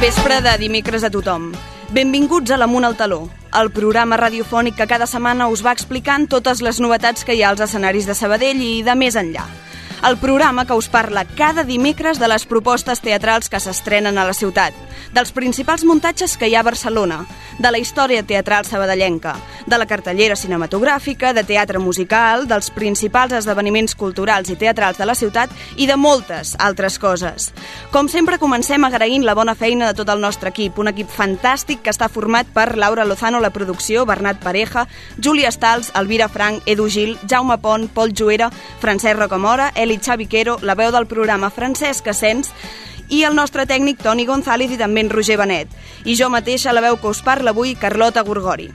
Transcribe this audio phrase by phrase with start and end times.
[0.00, 1.50] vespre de dimecres a tothom.
[1.92, 3.18] Benvinguts a l'Amunt al Taló,
[3.60, 7.50] el programa radiofònic que cada setmana us va explicant totes les novetats que hi ha
[7.52, 9.44] als escenaris de Sabadell i de més enllà.
[10.02, 14.32] El programa que us parla cada dimecres de les propostes teatrals que s'estrenen a la
[14.32, 14.72] ciutat,
[15.12, 17.26] dels principals muntatges que hi ha a Barcelona,
[17.60, 19.34] de la història teatral sabadellenca,
[19.66, 25.14] de la cartellera cinematogràfica, de teatre musical, dels principals esdeveniments culturals i teatrals de la
[25.14, 27.50] ciutat i de moltes altres coses.
[27.92, 31.84] Com sempre, comencem agraint la bona feina de tot el nostre equip, un equip fantàstic
[31.84, 34.86] que està format per Laura Lozano, la producció, Bernat Pareja,
[35.20, 38.48] Júlia Stals, Elvira Frank, Edu Gil, Jaume Pont, Pol Juera,
[38.80, 42.52] Francesc Rocamora, Eli Xaviquero, la veu del programa Francesc Asens,
[43.10, 45.74] i el nostre tècnic Toni González i també en Roger Benet.
[46.04, 48.70] I jo mateixa la veu que us parla avui, Carlota Gorgori.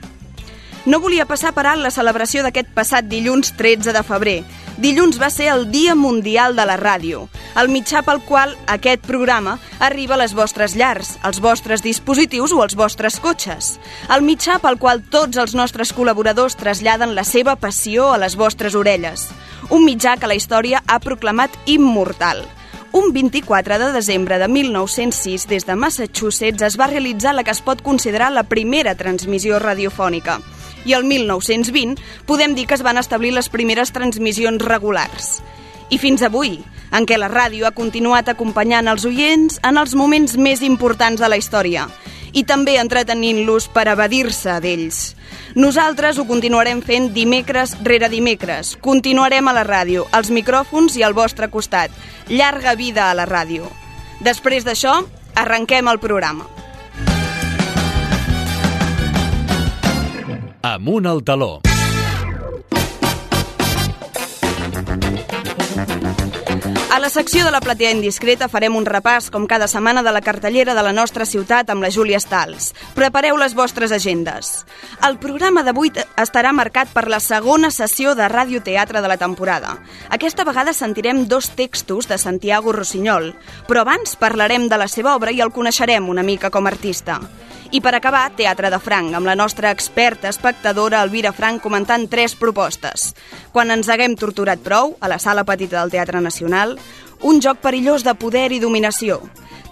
[0.86, 4.36] No volia passar per alt la celebració d'aquest passat dilluns 13 de febrer.
[4.78, 7.24] Dilluns va ser el Dia Mundial de la Ràdio,
[7.58, 12.60] el mitjà pel qual aquest programa arriba a les vostres llars, als vostres dispositius o
[12.62, 13.80] als vostres cotxes.
[14.14, 18.78] El mitjà pel qual tots els nostres col·laboradors traslladen la seva passió a les vostres
[18.78, 19.26] orelles.
[19.68, 22.44] Un mitjà que la història ha proclamat immortal.
[22.92, 27.60] Un 24 de desembre de 1906, des de Massachusetts, es va realitzar la que es
[27.66, 30.38] pot considerar la primera transmissió radiofònica.
[30.86, 31.98] I el 1920
[32.30, 35.42] podem dir que es van establir les primeres transmissions regulars.
[35.90, 36.60] I fins avui,
[36.94, 41.28] en què la ràdio ha continuat acompanyant els oients en els moments més importants de
[41.28, 41.88] la història
[42.36, 44.98] i també entretenint-los per evadir-se d'ells.
[45.56, 48.74] Nosaltres ho continuarem fent dimecres rere dimecres.
[48.84, 51.90] Continuarem a la ràdio, als micròfons i al vostre costat.
[52.28, 53.70] Llarga vida a la ràdio.
[54.20, 54.98] Després d'això,
[55.34, 56.44] arrenquem el programa.
[60.66, 61.60] Amunt al taló.
[66.96, 70.22] A la secció de la platea indiscreta farem un repàs, com cada setmana, de la
[70.24, 72.70] cartellera de la nostra ciutat amb la Júlia Stals.
[72.96, 74.64] Prepareu les vostres agendes.
[75.04, 79.74] El programa d'avui estarà marcat per la segona sessió de radioteatre de la temporada.
[80.08, 83.34] Aquesta vegada sentirem dos textos de Santiago Rossinyol,
[83.68, 87.20] però abans parlarem de la seva obra i el coneixerem una mica com a artista.
[87.70, 92.36] I per acabar, Teatre de Franc, amb la nostra experta espectadora Elvira Franc comentant tres
[92.38, 93.10] propostes.
[93.52, 96.76] Quan ens haguem torturat prou, a la sala petita del Teatre Nacional,
[97.26, 99.18] un joc perillós de poder i dominació.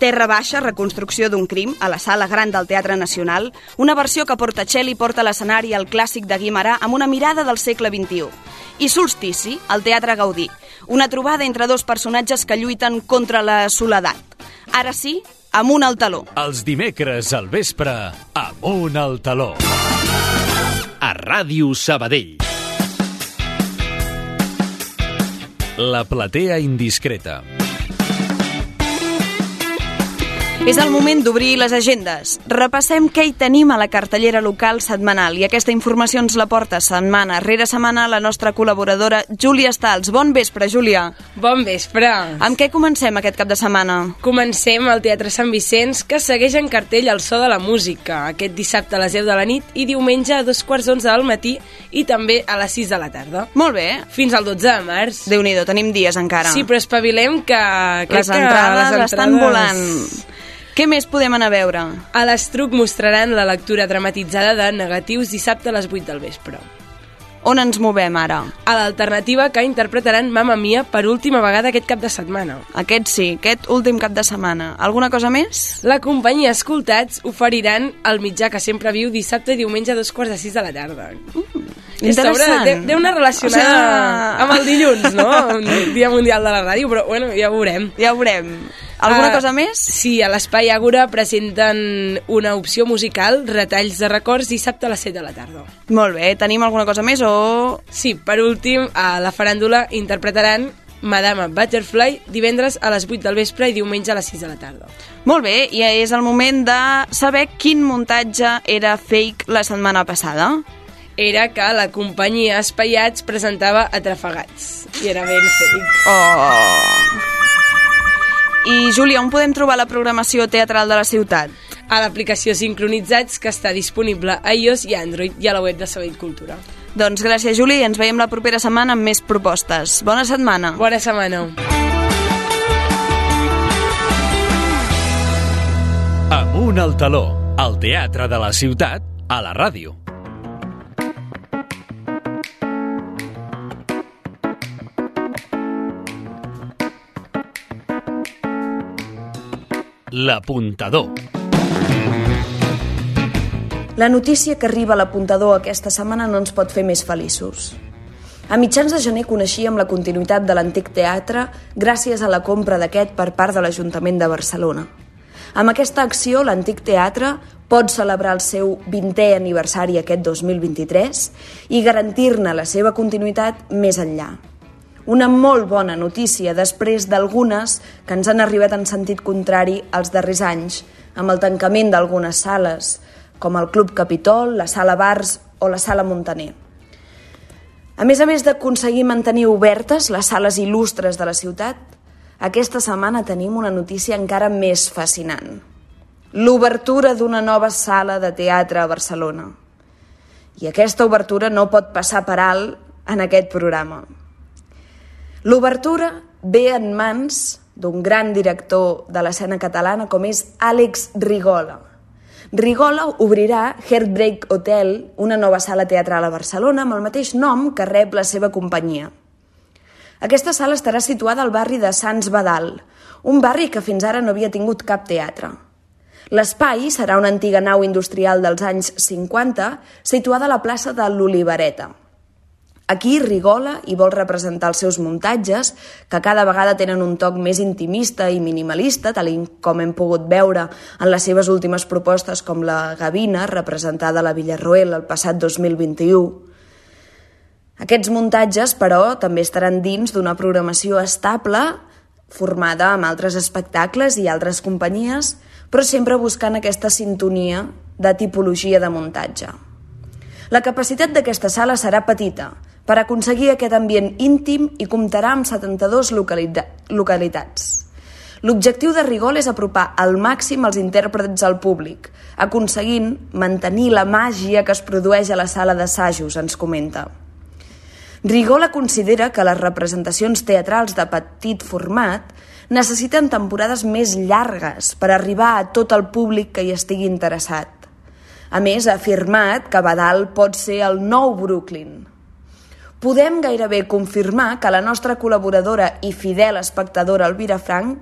[0.00, 4.37] Terra Baixa, reconstrucció d'un crim, a la sala gran del Teatre Nacional, una versió que
[4.37, 8.27] Portacelli porta a l'escenari al clàssic de Guimarà amb una mirada del segle XXI.
[8.83, 10.50] I Solstici, al Teatre Gaudí,
[10.88, 14.19] una trobada entre dos personatges que lluiten contra la soledat.
[14.72, 15.22] Ara sí,
[15.54, 16.25] amunt al taló.
[16.41, 17.94] Els dimecres al vespre,
[18.34, 19.53] amunt al taló.
[21.00, 22.37] A Ràdio Sabadell.
[25.78, 27.53] La platea indiscreta.
[30.65, 32.39] És el moment d'obrir les agendes.
[32.49, 36.79] Repassem què hi tenim a la cartellera local setmanal i aquesta informació ens la porta
[36.81, 40.09] setmana rere setmana la nostra col·laboradora Júlia Stals.
[40.09, 41.03] Bon vespre, Júlia.
[41.37, 42.09] Bon vespre.
[42.41, 43.99] Amb què comencem aquest cap de setmana?
[44.25, 48.57] Comencem al Teatre Sant Vicenç, que segueix en cartell el so de la música, aquest
[48.57, 51.59] dissabte a les 10 de la nit i diumenge a dos quarts d'onze del matí
[51.93, 53.51] i també a les 6 de la tarda.
[53.53, 53.91] Molt bé.
[54.09, 55.27] Fins al 12 de març.
[55.29, 56.57] déu nhi tenim dies encara.
[56.57, 57.61] Sí, però espavilem que...
[58.09, 60.33] les entrades, que les estan volant.
[60.75, 61.83] Què més podem anar a veure?
[62.19, 66.59] A l'Estruc mostraran la lectura dramatitzada de Negatius dissabte a les 8 del vespre.
[67.47, 68.39] On ens movem ara?
[68.65, 72.57] A l'alternativa que interpretaran Mamma Mia per última vegada aquest cap de setmana.
[72.81, 74.71] Aquest sí, aquest últim cap de setmana.
[74.81, 75.61] Alguna cosa més?
[75.84, 80.33] La companyia Escoltats oferiran el mitjà que sempre viu dissabte i diumenge a dos quarts
[80.33, 81.11] de sis de la tarda.
[81.34, 81.69] Mm,
[82.09, 82.87] interessant.
[82.89, 85.29] deu anar relacionada O sigui- amb el dilluns, no?
[85.95, 87.91] Dia Mundial de la Ràdio, però bueno, ja ho veurem.
[88.01, 88.55] Ja ho veurem.
[89.04, 89.78] Alguna Ah, cosa més?
[89.78, 95.18] Sí, a l'Espai Àgora presenten una opció musical, retalls de records, dissabte a les 7
[95.18, 95.65] de la tarda.
[95.89, 97.80] Molt bé, tenim alguna cosa més o...
[97.91, 100.71] Sí, per últim, a la faràndula interpretaran
[101.04, 104.56] Madama Butterfly divendres a les 8 del vespre i diumenge a les 6 de la
[104.56, 104.86] tarda.
[105.28, 106.78] Molt bé, i és el moment de
[107.12, 110.62] saber quin muntatge era fake la setmana passada.
[111.21, 114.89] Era que la companyia Espaiats presentava Atrafegats.
[115.04, 115.84] I era ben fake.
[116.10, 117.44] Oh...
[118.65, 121.53] I, Júlia, on podem trobar la programació teatral de la ciutat?
[121.93, 125.89] A l'aplicació Sincronitzats, que està disponible a iOS i Android i a la web de
[125.89, 126.57] Sabell Cultura.
[126.97, 129.99] Doncs gràcies, Júlia, i ens veiem la propera setmana amb més propostes.
[130.07, 130.72] Bona setmana.
[130.81, 131.43] Bona setmana.
[136.39, 137.27] Amunt al taló.
[137.60, 140.03] El teatre de la ciutat a la ràdio.
[150.16, 151.09] L'apuntador.
[153.97, 157.72] La notícia que arriba a l'apuntador aquesta setmana no ens pot fer més feliços.
[158.47, 163.19] A mitjans de gener coneixíem la continuïtat de l'antic teatre gràcies a la compra d'aquest
[163.19, 164.87] per part de l'Ajuntament de Barcelona.
[165.59, 167.34] Amb aquesta acció, l'antic teatre
[167.67, 171.28] pot celebrar el seu 20è aniversari aquest 2023
[171.75, 174.37] i garantir-ne la seva continuïtat més enllà.
[175.06, 177.74] Una molt bona notícia després d'algunes
[178.09, 180.78] que ens han arribat en sentit contrari els darrers anys,
[181.15, 182.95] amb el tancament d'algunes sales,
[183.39, 186.54] com el Club Capitol, la Sala Bars o la Sala Montaner.
[188.01, 191.77] A més a més d'aconseguir mantenir obertes les sales il·lustres de la ciutat,
[192.41, 195.60] aquesta setmana tenim una notícia encara més fascinant.
[196.33, 199.50] L'obertura d'una nova sala de teatre a Barcelona.
[200.65, 204.03] I aquesta obertura no pot passar per alt en aquest programa.
[205.45, 207.39] L'obertura ve en mans
[207.77, 211.75] d'un gran director de l'escena catalana com és Àlex Rigola.
[212.57, 217.85] Rigola obrirà Heartbreak Hotel, una nova sala teatral a Barcelona amb el mateix nom que
[217.85, 219.11] rep la seva companyia.
[220.25, 222.79] Aquesta sala estarà situada al barri de Sants Badal,
[223.29, 225.51] un barri que fins ara no havia tingut cap teatre.
[226.33, 229.69] L'espai serà una antiga nau industrial dels anys 50
[230.01, 231.91] situada a la plaça de l'Olivereta.
[232.86, 235.71] Aquí Rigola hi vol representar els seus muntatges,
[236.13, 239.31] que cada vegada tenen un toc més intimista i minimalista, tal
[239.65, 240.66] com hem pogut veure
[241.01, 246.53] en les seves últimes propostes com la Gavina, representada a la Villarroel el passat 2021.
[247.81, 251.65] Aquests muntatges, però, també estaran dins d'una programació estable,
[252.28, 255.39] formada amb altres espectacles i altres companyies,
[255.72, 257.64] però sempre buscant aquesta sintonia
[257.97, 259.49] de tipologia de muntatge.
[260.52, 262.52] La capacitat d'aquesta sala serà petita,
[262.85, 267.85] per aconseguir aquest ambient íntim i comptarà amb 72 localitats.
[268.45, 274.66] L'objectiu de Rigol és apropar al màxim els intèrprets al públic, aconseguint mantenir la màgia
[274.69, 277.07] que es produeix a la sala d'assajos, ens comenta.
[278.25, 282.37] Rigola considera que les representacions teatrals de petit format
[282.69, 287.88] necessiten temporades més llargues per arribar a tot el públic que hi estigui interessat.
[288.52, 292.04] A més, ha afirmat que Badal pot ser el nou Brooklyn,
[293.04, 297.99] podem gairebé confirmar que la nostra col·laboradora i fidel espectadora Elvira Frank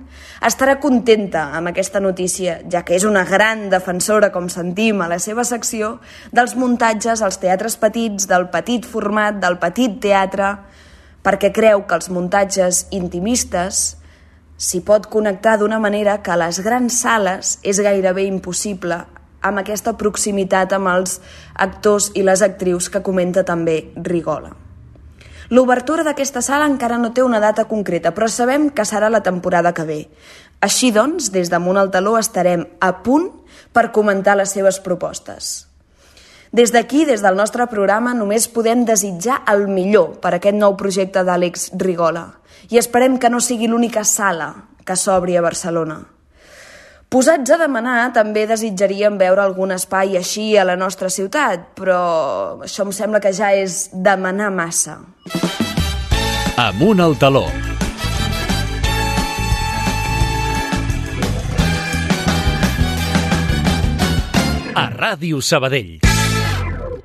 [0.47, 5.19] estarà contenta amb aquesta notícia, ja que és una gran defensora, com sentim a la
[5.19, 5.97] seva secció,
[6.31, 10.53] dels muntatges als teatres petits, del petit format, del petit teatre,
[11.19, 13.83] perquè creu que els muntatges intimistes
[14.55, 19.03] s'hi pot connectar d'una manera que a les grans sales és gairebé impossible
[19.43, 21.19] amb aquesta proximitat amb els
[21.59, 24.62] actors i les actrius que comenta també Rigola.
[25.53, 29.73] L'obertura d'aquesta sala encara no té una data concreta, però sabem que serà la temporada
[29.77, 29.97] que ve.
[30.65, 33.27] Així doncs, des damunt el taló estarem a punt
[33.75, 35.67] per comentar les seves propostes.
[36.49, 41.21] Des d'aquí, des del nostre programa, només podem desitjar el millor per aquest nou projecte
[41.21, 42.31] d'Àlex Rigola
[42.73, 44.49] i esperem que no sigui l'única sala
[44.81, 45.99] que s'obri a Barcelona.
[47.13, 51.97] Posats a demanar, també desitjaríem veure algun espai així a la nostra ciutat, però
[52.65, 54.95] això em sembla que ja és demanar massa.
[56.57, 57.45] Amunt al taló.
[64.73, 66.12] A Ràdio Sabadell.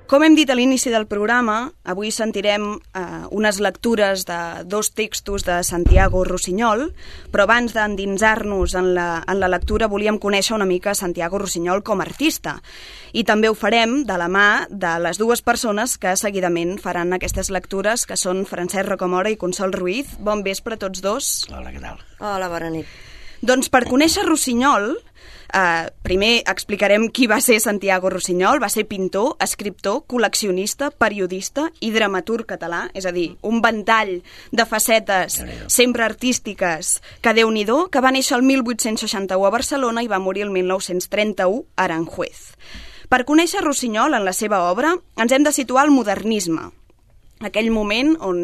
[0.08, 2.62] Com hem dit a l'inici del programa, avui sentirem
[2.96, 6.86] eh, unes lectures de dos textos de Santiago Rossinyol,
[7.28, 12.00] però abans d'endinsar-nos en, la, en la lectura volíem conèixer una mica Santiago Rossinyol com
[12.00, 12.56] a artista.
[13.12, 17.52] I també ho farem de la mà de les dues persones que seguidament faran aquestes
[17.52, 20.16] lectures, que són Francesc Rocamora i Consol Ruiz.
[20.24, 21.44] Bon vespre a tots dos.
[21.52, 22.00] Hola, què tal?
[22.16, 22.88] Hola, bona nit.
[23.44, 24.94] Doncs per conèixer Rossinyol,
[25.55, 28.61] eh, primer explicarem qui va ser Santiago Rossinyol.
[28.62, 34.19] Va ser pintor, escriptor, col·leccionista, periodista i dramaturg català, és a dir, un ventall
[34.50, 40.09] de facetes sempre artístiques que déu nhi que va néixer el 1861 a Barcelona i
[40.09, 42.55] va morir el 1931 a Aranjuez.
[43.09, 46.71] Per conèixer Rossinyol en la seva obra ens hem de situar al modernisme,
[47.45, 48.40] aquell moment on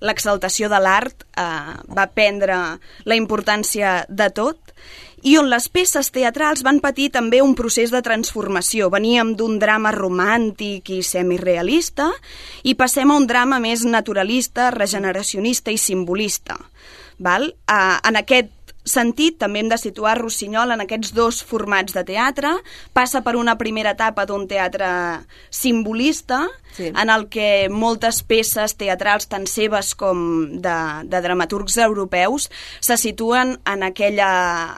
[0.00, 4.74] l'exaltació de l'art eh, va prendre la importància de tot
[5.26, 8.86] i on les peces teatrals van patir també un procés de transformació.
[8.90, 12.10] Veníem d'un drama romàntic i semirealista
[12.62, 16.58] i passem a un drama més naturalista, regeneracionista i simbolista.
[17.18, 17.50] Val?
[17.50, 18.54] Eh, en aquest
[18.90, 22.54] sentit, també hem de situar Rossinyol en aquests dos formats de teatre.
[22.96, 24.88] Passa per una primera etapa d'un teatre
[25.50, 26.40] simbolista,
[26.76, 26.90] sí.
[26.90, 30.20] en el que moltes peces teatrals, tant seves com
[30.64, 32.48] de, de dramaturgs europeus,
[32.80, 34.30] se situen en, aquella,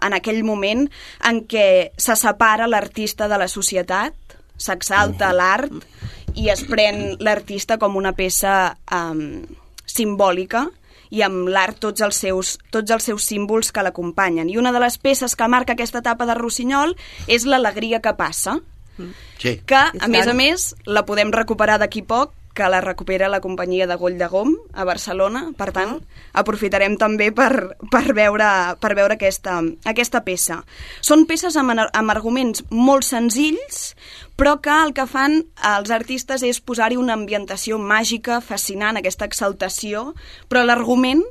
[0.03, 0.87] en aquell moment
[1.29, 4.17] en què se separa l'artista de la societat,
[4.61, 5.73] s'exalta l'art
[6.37, 9.41] i es pren l'artista com una peça um,
[9.89, 10.67] simbòlica
[11.11, 14.49] i amb l'art tots, els seus, tots els seus símbols que l'acompanyen.
[14.49, 18.61] I una de les peces que marca aquesta etapa de Rossinyol és l'alegria que passa,
[19.39, 19.57] Sí.
[19.65, 23.87] que, a més a més, la podem recuperar d'aquí poc, que la recupera la companyia
[23.87, 25.47] de Goll de Gom a Barcelona.
[25.57, 25.97] Per tant,
[26.33, 28.51] aprofitarem també per, per veure,
[28.83, 30.61] per veure aquesta, aquesta peça.
[31.01, 33.95] Són peces amb, amb arguments molt senzills,
[34.37, 35.43] però que el que fan
[35.75, 40.11] els artistes és posar-hi una ambientació màgica, fascinant, aquesta exaltació,
[40.49, 41.23] però l'argument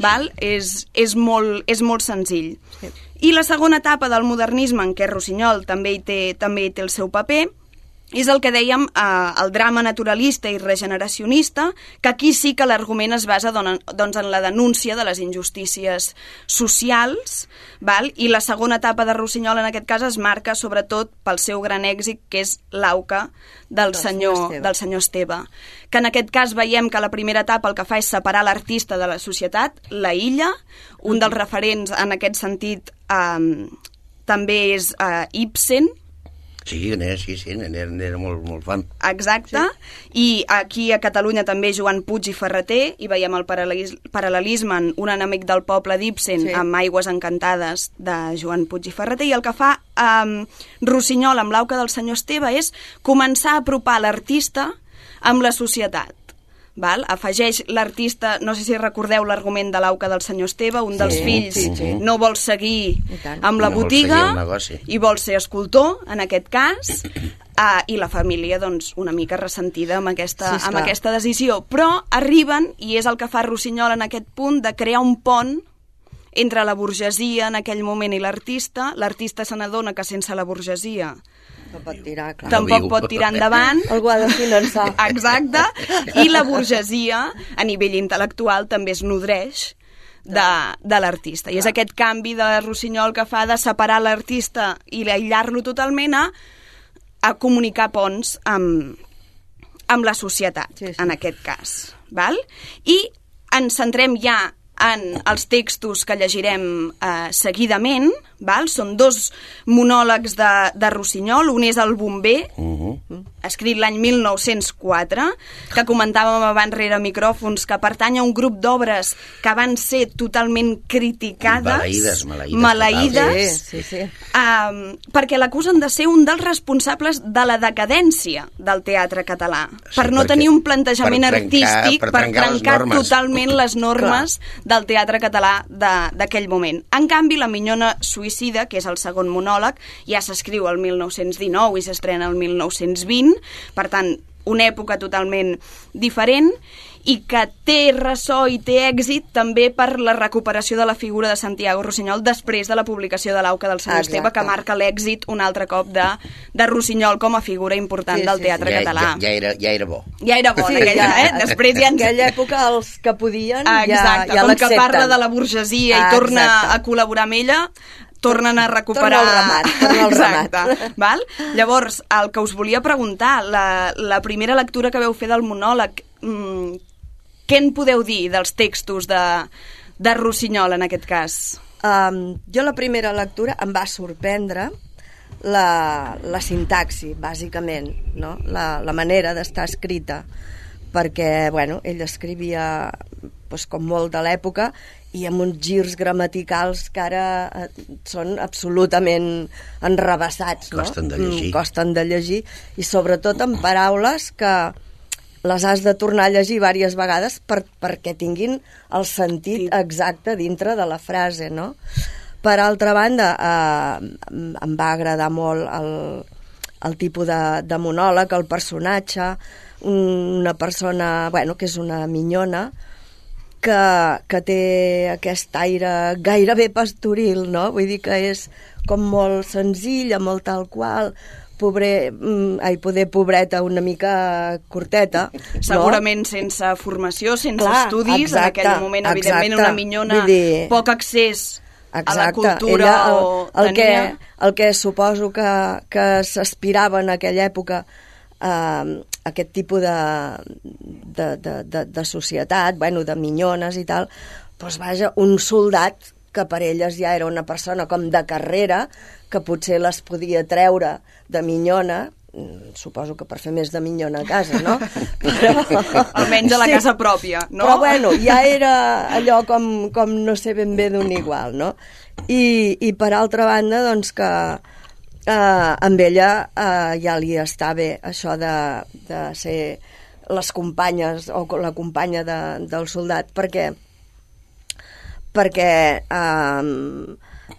[0.00, 0.30] val?
[0.40, 2.54] És, és, molt, és molt senzill.
[2.80, 2.92] Sí.
[3.22, 6.82] I la segona etapa del modernisme, en què Rossinyol també hi té, també hi té
[6.82, 7.44] el seu paper,
[8.12, 13.12] és el que dèiem, eh, el drama naturalista i regeneracionista, que aquí sí que l'argument
[13.12, 16.14] es basa don, doncs, en la denúncia de les injustícies
[16.46, 17.48] socials,
[17.80, 18.12] val?
[18.16, 21.84] i la segona etapa de Rossinyol en aquest cas es marca sobretot pel seu gran
[21.88, 23.30] èxit, que és l'auca
[23.68, 24.60] del, Del senyor, senyor Esteve.
[24.66, 25.38] del senyor Esteve.
[25.90, 28.98] Que en aquest cas veiem que la primera etapa el que fa és separar l'artista
[28.98, 30.52] de la societat, la illa,
[31.00, 33.66] un dels referents en aquest sentit eh,
[34.28, 35.88] també és eh, Ibsen,
[36.64, 38.84] Sí, n'era, sí, sí, n'era, n'era molt, molt fan.
[39.08, 40.10] Exacte, sí.
[40.14, 44.92] i aquí a Catalunya també Joan Puig i Ferreter, i veiem el paral·lelis- paral·lelisme en
[44.96, 46.54] un enemic del poble d'Ibsen sí.
[46.54, 50.46] amb Aigües Encantades de Joan Puig i Ferreter, i el que fa um,
[50.86, 54.70] Rossinyol amb l'auca del senyor Esteve és començar a apropar l'artista
[55.20, 56.14] amb la societat.
[56.74, 57.04] Val?
[57.12, 61.24] Afegeix l'artista, no sé si recordeu l'argument de l'auca del senyor Esteve, un dels Sí,
[61.26, 61.90] fills sí, sí.
[62.00, 62.96] no vol seguir
[63.42, 64.78] amb la No vol botiga negoci.
[64.86, 69.98] i vol ser escultor, en aquest cas, uh, i la família, doncs, una mica ressentida
[69.98, 71.60] amb aquesta, Sí, amb aquesta decisió.
[71.68, 75.60] Però arriben, i és el que fa Rossinyol en aquest punt, de crear un pont
[76.32, 78.94] entre la burgesia en aquell moment i l'artista.
[78.96, 81.16] L'artista se n'adona que sense la burgesia
[81.72, 82.50] No pot tirar, clar.
[82.50, 82.88] No tampoc viu.
[82.92, 83.80] pot tirar endavant.
[83.94, 84.88] Algú ha de finançar.
[85.10, 85.62] Exacte.
[86.22, 87.22] I la burgesia,
[87.56, 89.72] a nivell intel·lectual, també es nodreix
[90.24, 90.48] de,
[90.84, 91.50] de l'artista.
[91.50, 96.26] I és aquest canvi de Rossinyol que fa de separar l'artista i aïllar-lo totalment a,
[97.26, 98.94] a comunicar ponts amb,
[99.88, 100.98] amb la societat, Sí, sí.
[101.02, 101.76] en aquest cas.
[102.14, 102.36] Val?
[102.86, 102.98] I
[103.56, 104.36] ens centrem ja
[104.82, 108.10] en els textos que llegirem eh, seguidament,
[108.40, 108.68] val?
[108.68, 109.30] són dos
[109.66, 113.22] monòlegs de, de Rossinyol, un és el bomber, Uh -huh.
[113.44, 115.26] Escrit l'any 1904,
[115.74, 120.76] que comentàvem abans rere micròfons, que pertany a un grup d'obres que van ser totalment
[120.86, 121.78] criticades.
[121.82, 124.02] Maleïdes, maleïdes maleïdes, Sí, sí, sí.
[124.36, 129.96] Um, perquè l'acusen de ser un dels responsables de la decadència del teatre català, Sí,
[129.96, 131.42] per no tenir un plantejament per trencar-
[131.82, 132.98] artístic, per per trencar les trencar normes.
[133.02, 136.82] totalment les normes del teatre català de- d'aquell moment.
[136.92, 139.74] En canvi, La minyona suïcida, que és el segon monòleg,
[140.06, 143.31] ja s'escriu el 1919 i s'estrena el 1920,
[143.74, 145.56] per tant, una època totalment
[145.94, 146.48] diferent
[147.04, 151.36] i que té ressò i té èxit també per la recuperació de la figura de
[151.38, 154.16] Santiago Rossinyol després de la publicació de l'Auca del Sant Exacte.
[154.18, 156.04] Esteve, que marca l'èxit un altre cop de,
[156.54, 159.06] de Rossinyol com a figura important Sí, del sí, teatre ja, català.
[159.18, 160.04] ja, ja, era, ja era bo.
[160.22, 161.32] Ja era bo, Sí, en aquella, ja- eh?
[161.42, 165.08] Després ja En aquella època els que podien Ah, ja, Exacte, ja com que parla
[165.08, 166.74] de la burgesia i Ah, torna exacte.
[166.76, 167.70] a col·laborar amb ella,
[168.22, 169.10] tornen a recuperar...
[169.10, 170.96] Torna al ramat, torna al Exacte, ramat.
[170.96, 171.24] val?
[171.58, 173.66] Llavors, el que us volia preguntar, la,
[173.98, 176.78] la primera lectura que veu fer del monòleg, mm,
[177.50, 179.20] què en podeu dir dels textos de,
[179.98, 181.36] de Rossinyol, en aquest cas?
[181.82, 184.70] Um, jo la primera lectura em va sorprendre
[185.42, 188.36] la, la sintaxi, bàsicament, no?
[188.46, 190.22] la, la manera d'estar escrita,
[190.94, 192.64] perquè bueno, ell escrivia
[193.50, 194.70] doncs, com molt de l'època
[195.12, 197.66] i amb uns girs gramaticals que ara eh,
[198.08, 199.48] són absolutament
[199.84, 200.70] enrebaçats.
[200.72, 200.80] No?
[200.84, 201.48] Costen de llegir.
[201.48, 202.40] Mm, costen de llegir
[202.80, 204.54] i sobretot en paraules que
[205.42, 208.60] les has de tornar a llegir diverses vegades per, perquè tinguin
[208.94, 211.72] el sentit exacte dintre de la frase, no?
[212.42, 215.90] Per altra banda, eh, em- em va agradar molt el,
[216.88, 219.28] el tipus de, de monòleg, el personatge,
[219.82, 222.68] una persona, bueno, que és una minyona,
[223.62, 223.78] que,
[224.28, 224.58] que té
[225.12, 227.68] aquest aire gairebé pastoril, no?
[227.72, 228.48] Vull dir que és
[228.90, 231.12] com molt senzilla, molt tal qual,
[231.62, 235.28] pobre, mm, ai, poder pobreta una mica curteta.
[235.62, 239.68] Segurament sense formació, sense Clar, estudis, en exacte, aquell moment, evidentment, exacte.
[239.70, 241.60] una minyona, dir- poc accés
[241.92, 242.34] a la Exacte.
[242.40, 244.18] cultura Ella, el, o el, que, tenia...
[244.40, 245.48] el que suposo que,
[245.92, 247.84] que s'aspirava en aquella època
[248.40, 249.98] eh, aquest tipus de,
[250.62, 254.08] de, de, de, de societat, bueno, de minyones i tal,
[254.58, 258.86] doncs vaja, un soldat que per elles ja era una persona com de carrera,
[259.30, 260.96] que potser les podia treure
[261.28, 261.98] de minyona
[262.32, 264.78] mm, suposo que per fer més de minyona a casa, no?
[265.22, 265.64] Però,
[266.22, 267.66] Almenys a la casa pròpia, no?
[267.66, 268.74] Però bueno, ja era
[269.12, 271.74] allò com, com no sé ben bé d'un igual, no?
[272.28, 274.30] I, I per altra banda, doncs que
[275.26, 278.54] eh, amb ella eh, ja li està bé això de,
[279.08, 279.58] de ser
[280.32, 282.38] les companyes o la companya de,
[282.70, 283.70] del soldat, perquè
[285.32, 285.72] perquè
[286.04, 286.62] eh,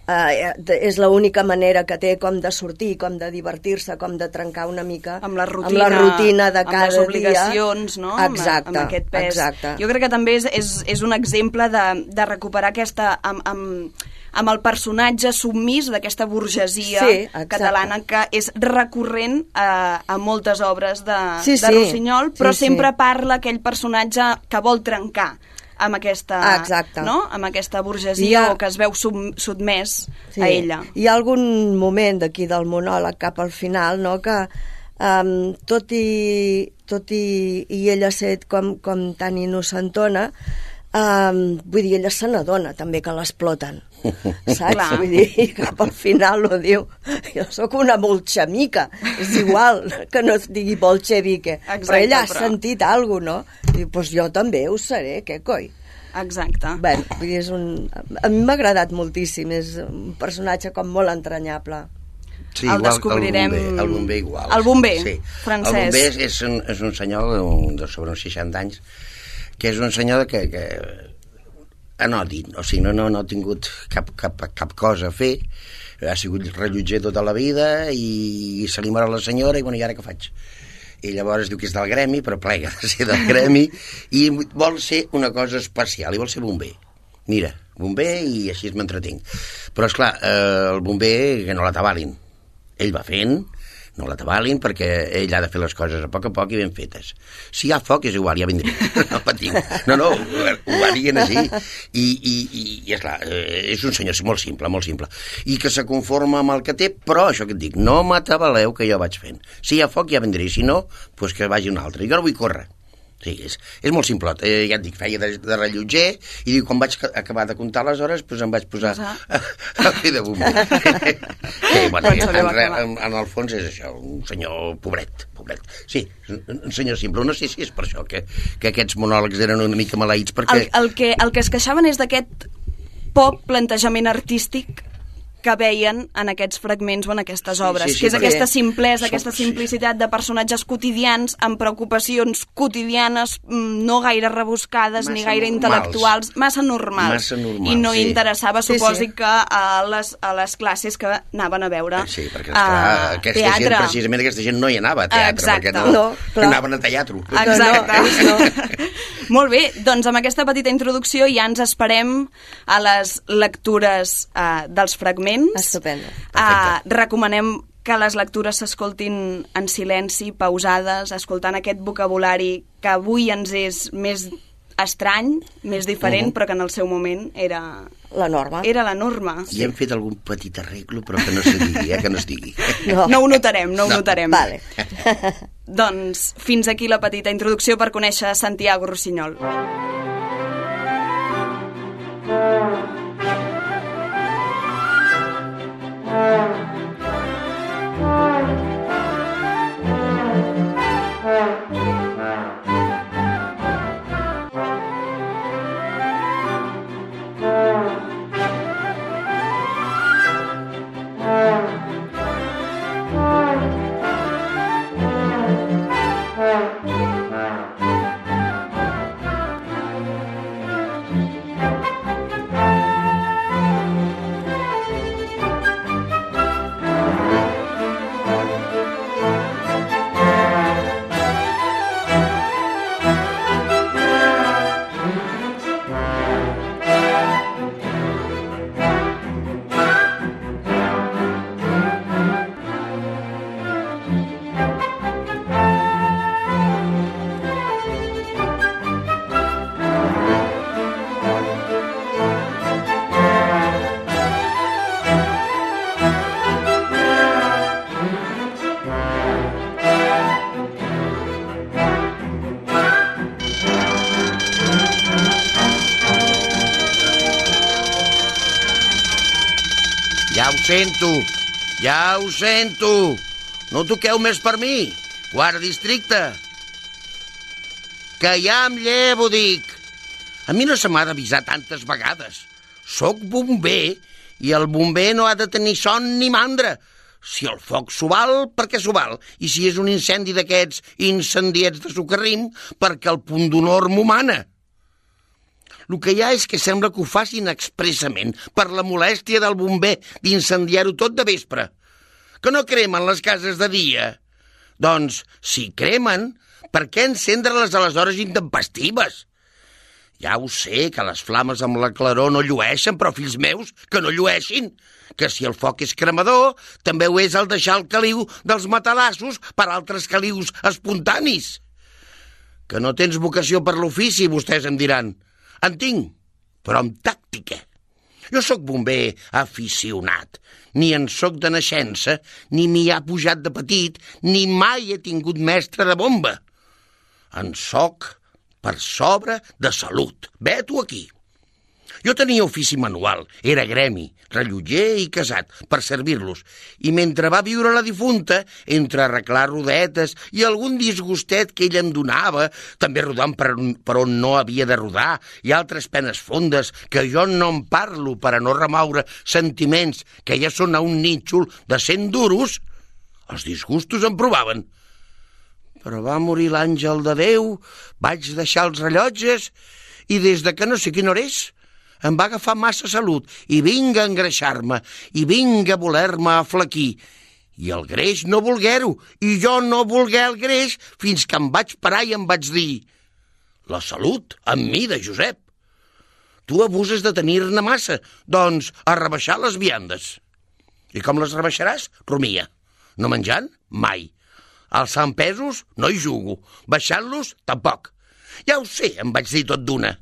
[0.06, 4.66] eh, és l'única manera que té com de sortir, com de divertir-se, com de trencar
[4.70, 8.04] una mica amb la rutina, amb la rutina de cada amb les obligacions, dia.
[8.06, 8.16] no?
[8.26, 9.30] Exacte, amb, amb aquest pes.
[9.32, 9.76] exacte.
[9.80, 13.16] Jo crec que també és, és, és un exemple de, de recuperar aquesta...
[13.22, 17.48] Amb, amb, amb el personatge submís d'aquesta burgesia Sí, exacte.
[17.48, 21.72] catalana que és recurrent a, a moltes obres de, Sí, de sí.
[21.74, 22.66] Rossinyol, però Sí, sí.
[22.66, 25.36] sempre parla aquell personatge que vol trencar
[25.76, 27.02] amb aquesta, Ah, exacte.
[27.02, 27.24] no?
[27.30, 30.06] amb aquesta burgesia ha- o que es veu sub, sotmès
[30.40, 30.82] a ella.
[30.94, 34.36] Hi ha algun moment d'aquí del monòleg cap al final, no?, que
[35.00, 40.28] um, tot, i, tot i, i ella ser com, com tan innocentona,
[40.94, 44.74] um, vull dir, ella se n'adona també que l'exploten, saps?
[44.74, 44.88] Clar.
[45.00, 46.86] Vull dir, i cap al final ho diu,
[47.34, 48.88] jo sóc una bolxemica,
[49.20, 49.82] és igual
[50.12, 53.72] que no es digui bolxevique, Exacte, però ella ha però- sentit alguna cosa, no?
[53.74, 55.70] I doncs pues jo també ho seré, què coi?
[56.14, 56.76] Exacte.
[56.78, 57.64] Bé, vull dir, és un...
[58.22, 61.80] a mi m'ha agradat moltíssim, és un personatge com molt entranyable.
[62.54, 64.46] Sí, El igual, descobrirem- El bomber, el bomber igual.
[64.54, 65.16] El bomber, sí.
[65.42, 65.74] Francesc.
[65.74, 67.40] El bomber és, és, un, és un senyor de,
[67.82, 68.78] de sobre uns 60 anys
[69.58, 70.64] que és un senyor que, que
[72.04, 75.36] anòdin, o sigui, no, no, no ha tingut cap, cap, cap cosa a fer,
[76.04, 79.84] ha sigut rellotger tota la vida i se li mor la senyora i bueno, i
[79.86, 80.30] ara què faig?
[81.04, 83.66] i llavors diu que és del gremi, però plega de ser del gremi,
[84.16, 86.70] i vol ser una cosa especial, i vol ser bomber.
[87.28, 89.34] Mira, bomber i així m'entretinc.
[89.76, 92.14] Però, és clar, eh, el bomber que no l'atabalin.
[92.80, 93.36] Ell va fent,
[94.00, 94.88] no l'atabalin, perquè
[95.20, 97.12] ell ha de fer les coses a poc a poc i ben fetes.
[97.54, 98.72] Si hi ha foc, és igual, ja vindré.
[99.14, 99.54] No patiu.
[99.86, 101.36] No, no, ho, va dient així.
[101.38, 105.08] I, i, i, i esclar, eh, és un senyor molt simple, molt simple.
[105.50, 108.74] I que se conforma amb el que té, però això que et dic, no m'atabaleu
[108.74, 109.42] que jo vaig fent.
[109.60, 110.84] Si hi ha foc, ja vendré, si no,
[111.20, 112.08] doncs que vagi un altre.
[112.08, 112.66] Jo no vull córrer.
[113.24, 114.42] Sí, és, és molt simplot.
[114.44, 116.02] Eh, ja et dic, feia de, de rellotger
[116.44, 119.14] i diu, quan vaig ca- acabar de comptar les hores, doncs em vaig posar a,
[119.80, 120.50] a fer de bomber.
[121.72, 122.82] sí, bueno, en, acabar.
[122.82, 125.64] en, en el fons és això, un senyor pobret, pobret.
[125.88, 127.24] Sí, un, un senyor simple.
[127.24, 128.24] No sé si és per això que,
[128.60, 130.66] que aquests monòlegs eren una mica maleïts, perquè...
[130.66, 132.48] El, el, que, el que es queixaven és d'aquest
[133.16, 134.82] poc plantejament artístic
[135.44, 138.30] que veien en aquests fragments o en aquestes Sí, obres, sí, sí, que és perquè
[138.30, 139.44] aquesta simplesa, aquesta sí.
[139.44, 145.74] simplicitat de personatges quotidians amb preocupacions quotidianes mm, no gaire rebuscades ni Massa gaire normals.
[145.92, 147.14] intel·lectuals, massa normals.
[147.14, 148.06] Massa normals, I no sí.
[148.08, 149.12] interessava, Sí, suposi sí.
[149.12, 153.40] que a les, a les classes que anaven a veure Sí, perquè, eh, esclar, aquesta
[153.42, 153.68] teatre.
[153.68, 155.68] gent, precisament aquesta gent no hi anava a teatre, Exacte.
[155.68, 156.46] perquè no, No, clar.
[156.48, 157.18] anaven a teatre.
[157.18, 158.24] Exacte.
[158.24, 158.90] No, no,
[159.34, 162.28] Molt bé, doncs amb aquesta petita introducció ja ens esperem
[162.68, 165.24] a les lectures uh, dels fragments.
[165.56, 166.06] Estupendo.
[166.34, 173.52] Uh, recomanem que les lectures s'escoltin en silenci, pausades, escoltant aquest vocabulari que avui ens
[173.52, 174.28] és més
[174.80, 177.60] estrany, més diferent, però que en el seu moment era,
[178.16, 178.62] La norma.
[178.66, 179.36] era la norma.
[179.54, 182.26] I hem fet algun petit arreglo, però que no se digui, eh, que no es
[182.26, 182.54] digui.
[182.90, 183.06] No.
[183.06, 184.00] No ho notarem, no ho No.
[184.00, 184.30] notarem.
[184.34, 184.60] Vale.
[185.66, 189.38] Doncs fins aquí la petita introducció per conèixer Santiago Rossinyol.
[270.74, 271.22] Sento,
[271.80, 273.14] ja ho sento.
[273.70, 274.90] No toqueu més per mi.
[275.30, 276.18] Quart districte.
[278.18, 279.68] Que ja em llevo, dic.
[280.50, 282.40] A mi no se m'ha d'avisar tantes vegades.
[282.82, 283.94] Soc bomber
[284.42, 286.74] i el bomber no ha de tenir son ni mandra.
[287.22, 289.14] Si el foc s'ho val, perquè s'ho val.
[289.38, 292.48] I si és un incendi d'aquests incendiets de socarrim,
[292.82, 294.42] perquè el punt d'honor m'ho mana.
[295.90, 299.56] El que hi ha és que sembla que ho facin expressament per la molèstia del
[299.58, 301.68] bomber d'incendiar-ho tot de vespre.
[302.40, 304.08] Que no cremen les cases de dia.
[304.80, 306.32] Doncs, si cremen,
[306.74, 309.24] per què encendre-les a les hores intempestives?
[310.22, 314.00] Ja ho sé, que les flames amb la claror no llueixen, però, fills meus, que
[314.00, 314.70] no llueixin.
[315.18, 316.54] Que si el foc és cremador,
[316.86, 321.58] també ho és el deixar el caliu dels matalassos per altres calius espontanis.
[322.70, 325.12] Que no tens vocació per l'ofici, vostès em diran.
[325.64, 326.10] En tinc,
[326.64, 327.56] però amb tàctica.
[328.32, 330.40] Jo sóc bomber aficionat.
[330.80, 332.18] Ni en sóc de naixença,
[332.50, 336.34] ni m'hi ha pujat de petit, ni mai he tingut mestre de bomba.
[337.40, 338.08] En sóc
[338.64, 340.30] per sobre de salut.
[340.40, 341.04] Ve-t'ho aquí.
[342.04, 346.42] Jo tenia ofici manual, era gremi, rellotger i casat, per servir-los,
[346.84, 351.92] i mentre va viure la difunta, entre arreglar rodetes i algun disgustet que ell em
[351.94, 352.48] donava,
[352.82, 353.52] també rodant per,
[353.84, 358.16] per on no havia de rodar, i altres penes fondes que jo no en parlo
[358.20, 362.58] per a no remoure sentiments que ja són a un nítxol de cent duros,
[363.30, 364.64] els disgustos em provaven.
[365.84, 367.50] Però va morir l'àngel de Déu,
[368.00, 369.50] vaig deixar els rellotges,
[370.08, 371.52] i des de que no sé quina hora és,
[372.02, 374.80] em va agafar massa salut i vinga a engreixar-me
[375.14, 376.94] i vinga a voler-me aflaquir.
[377.56, 381.76] I el greix no volguer-ho, i jo no volguer el greix, fins que em vaig
[381.80, 382.82] parar i em vaig dir
[383.70, 385.38] «La salut, amb mi, de Josep.
[386.44, 390.18] Tu abuses de tenir-ne massa, doncs a rebaixar les viandes».
[390.94, 391.88] I com les rebaixaràs?
[392.06, 392.44] Rumia.
[393.02, 393.48] No menjant?
[393.70, 394.10] Mai.
[394.70, 395.64] Alçant pesos?
[395.78, 396.36] No hi jugo.
[396.70, 397.34] Baixant-los?
[397.46, 397.90] Tampoc.
[398.46, 399.96] Ja ho sé, em vaig dir tot d'una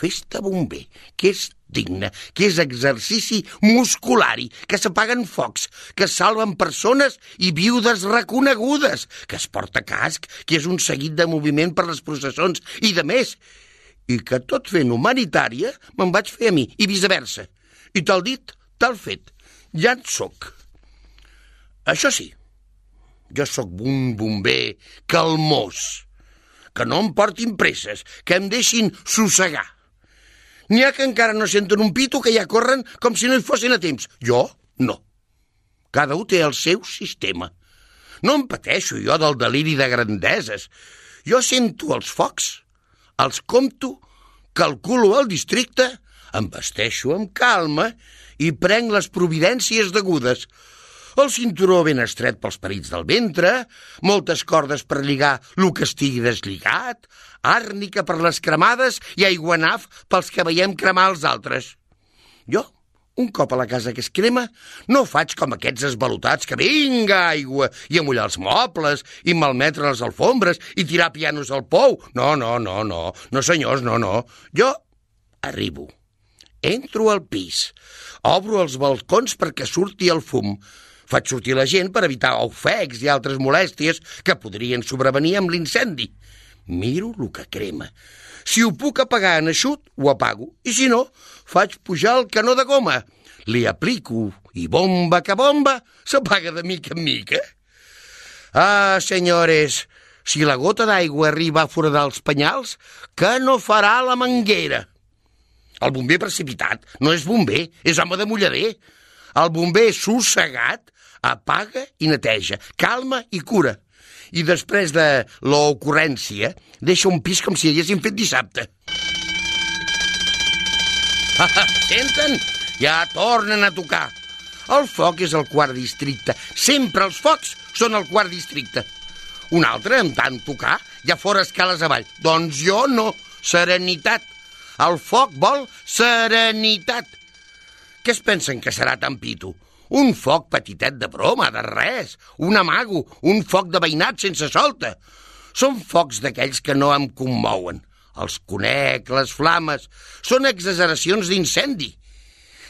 [0.00, 0.86] festa bomber,
[1.16, 8.06] que és digne, que és exercici musculari, que s'apaguen focs, que salven persones i viudes
[8.08, 12.94] reconegudes, que es porta casc, que és un seguit de moviment per les processons i
[12.96, 13.36] de més,
[14.10, 17.46] i que tot fent humanitària me'n vaig fer a mi, i viceversa.
[17.94, 19.30] I tal dit, tal fet,
[19.74, 20.50] ja en soc.
[21.90, 22.30] Això sí,
[23.34, 24.76] jo sóc un bomber
[25.10, 26.06] calmós,
[26.74, 29.66] que no em portin presses, que em deixin sossegar.
[30.70, 33.46] N'hi ha que encara no senten un pito que ja corren com si no hi
[33.46, 34.06] fossin a temps.
[34.22, 34.44] Jo,
[34.78, 35.00] no.
[35.90, 37.50] Cada un té el seu sistema.
[38.22, 40.68] No em pateixo jo del deliri de grandeses.
[41.26, 42.50] Jo sento els focs,
[43.20, 43.96] els compto,
[44.56, 45.88] calculo el districte,
[46.36, 47.90] em vesteixo amb calma
[48.38, 50.46] i prenc les providències degudes
[51.20, 53.50] el cinturó ben estret pels perits del ventre,
[54.06, 57.08] moltes cordes per lligar el que estigui deslligat,
[57.46, 61.74] àrnica per les cremades i aiguanaf pels que veiem cremar els altres.
[62.50, 62.64] Jo,
[63.20, 64.46] un cop a la casa que es crema,
[64.88, 70.02] no faig com aquests esvalutats que vinga aigua i amullar els mobles i malmetre les
[70.06, 71.98] alfombres i tirar pianos al pou.
[72.14, 74.22] No, no, no, no, no senyors, no, no.
[74.56, 74.72] Jo
[75.46, 75.88] arribo,
[76.62, 77.70] entro al pis,
[78.26, 80.56] obro els balcons perquè surti el fum,
[81.10, 86.06] Faig sortir la gent per evitar ofecs i altres molèsties que podrien sobrevenir amb l'incendi.
[86.66, 87.90] Miro el que crema.
[88.44, 90.50] Si ho puc apagar en eixut, ho apago.
[90.64, 91.06] I si no,
[91.46, 93.00] faig pujar el canó de goma.
[93.46, 97.40] Li aplico i bomba que bomba s'apaga de mica en mica.
[98.52, 99.86] Ah, senyores,
[100.24, 102.76] si la gota d'aigua arriba a foradar els penyals,
[103.14, 104.84] que no farà la manguera?
[105.80, 108.74] El bomber precipitat no és bomber, és home de mullader.
[109.40, 110.90] El bomber sossegat
[111.22, 113.76] apaga i neteja, calma i cura.
[114.32, 115.06] I després de
[115.42, 118.68] l'ocurrència, deixa un pis com si haguessin fet dissabte.
[121.88, 122.38] Senten?
[122.80, 124.08] Ja tornen a tocar.
[124.70, 126.36] El foc és el quart districte.
[126.54, 128.84] Sempre els focs són el quart districte.
[129.56, 132.06] Un altre, en tant tocar, ja fora escales avall.
[132.22, 133.10] Doncs jo no.
[133.42, 134.22] Serenitat.
[134.84, 137.08] El foc vol serenitat.
[138.04, 139.52] Què es pensen que serà tan pito?
[139.90, 142.16] Un foc petitet de broma, de res.
[142.38, 144.94] Un amago, un foc de veïnat sense solta.
[145.52, 147.80] Són focs d'aquells que no em commouen.
[148.20, 149.88] Els conec, les flames.
[150.22, 151.90] Són exageracions d'incendi.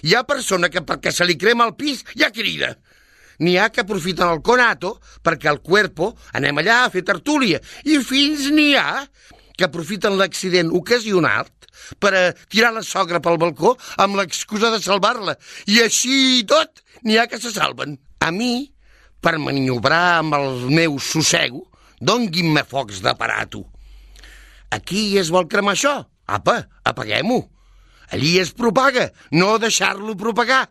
[0.01, 2.73] Hi ha persona que perquè se li crema el pis ja crida.
[3.41, 7.61] N'hi ha que aprofiten el conato perquè al cuerpo anem allà a fer tertúlia.
[7.85, 9.05] I fins n'hi ha
[9.57, 11.49] que aprofiten l'accident ocasional
[12.01, 15.37] per a tirar la sogra pel balcó amb l'excusa de salvar-la.
[15.69, 17.99] I així i tot n'hi ha que se salven.
[18.21, 18.71] A mi,
[19.21, 21.67] per maniobrar amb el meu sossego,
[22.01, 23.65] donguin-me focs d'aparato.
[24.71, 25.95] Aquí es vol cremar això?
[26.31, 27.41] Apa, apaguem-ho.
[28.11, 30.65] Allí es propaga, no deixar-lo propagar.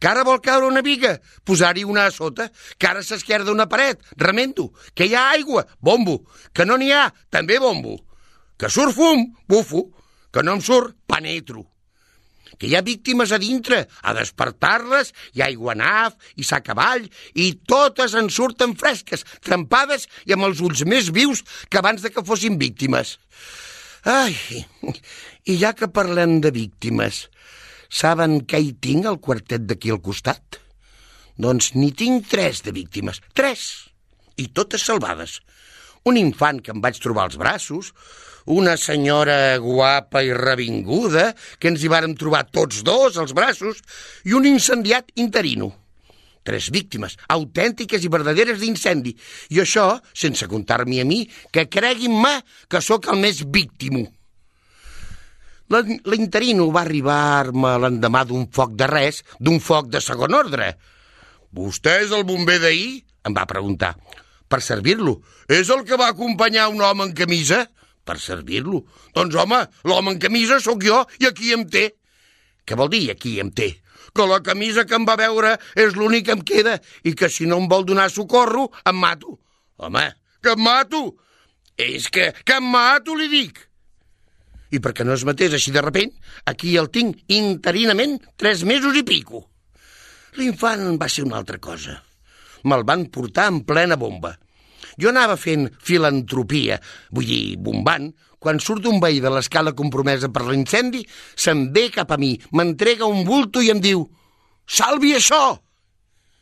[0.00, 2.48] Que ara vol caure una viga, posar-hi una a sota.
[2.78, 4.70] Que ara s'esquerda una paret, remendo.
[4.94, 6.22] Que hi ha aigua, bombo.
[6.52, 7.98] Que no n'hi ha, també bombo.
[8.56, 9.90] Que surt fum, bufo.
[10.32, 11.66] Que no em surt, penetro
[12.58, 17.52] que hi ha víctimes a dintre, a despertar-les, hi ha aiguanaf i sa cavall, i
[17.68, 22.24] totes en surten fresques, trempades i amb els ulls més vius que abans de que
[22.26, 23.16] fossin víctimes.
[24.06, 24.36] Ai,
[25.50, 27.26] i ja que parlem de víctimes,
[27.90, 30.60] saben què hi tinc al quartet d'aquí al costat?
[31.36, 33.90] Doncs n'hi tinc tres de víctimes, tres,
[34.40, 35.40] i totes salvades.
[36.06, 37.90] Un infant que em vaig trobar als braços,
[38.46, 43.80] una senyora guapa i revinguda, que ens hi vàrem trobar tots dos als braços,
[44.22, 45.72] i un incendiat interino.
[46.46, 49.16] Tres víctimes, autèntiques i verdaderes d'incendi.
[49.50, 52.36] I això, sense comptar-m'hi a mi, que creguin-me
[52.70, 54.04] que sóc el més víctimo.
[56.06, 60.76] L'interino va arribar-me l'endemà d'un foc de res, d'un foc de segon ordre.
[61.56, 63.96] «Vostè és el bomber d'ahir?» em va preguntar.
[64.46, 65.20] «Per servir-lo.
[65.48, 67.66] És el que va acompanyar un home en camisa?»
[68.06, 68.84] per servir-lo.
[69.16, 71.88] Doncs, home, l'home en camisa sóc jo i aquí em té.
[72.66, 73.72] Què vol dir aquí em té?
[74.16, 77.48] Que la camisa que em va veure és l'únic que em queda i que si
[77.50, 79.36] no em vol donar socorro, em mato.
[79.76, 80.06] Home,
[80.40, 81.02] que em mato!
[81.76, 83.60] És que, que em mato, li dic!
[84.72, 86.14] I perquè no es matés així de repent,
[86.48, 89.44] aquí el tinc interinament tres mesos i pico.
[90.40, 92.00] L'infant va ser una altra cosa.
[92.66, 94.34] Me'l van portar en plena bomba.
[95.00, 96.78] Jo anava fent filantropia,
[97.14, 101.02] vull dir, bombant, quan surt un veí de l'escala compromesa per l'incendi,
[101.34, 104.06] se'n ve cap a mi, m'entrega un bulto i em diu
[104.66, 105.42] «Salvi això!»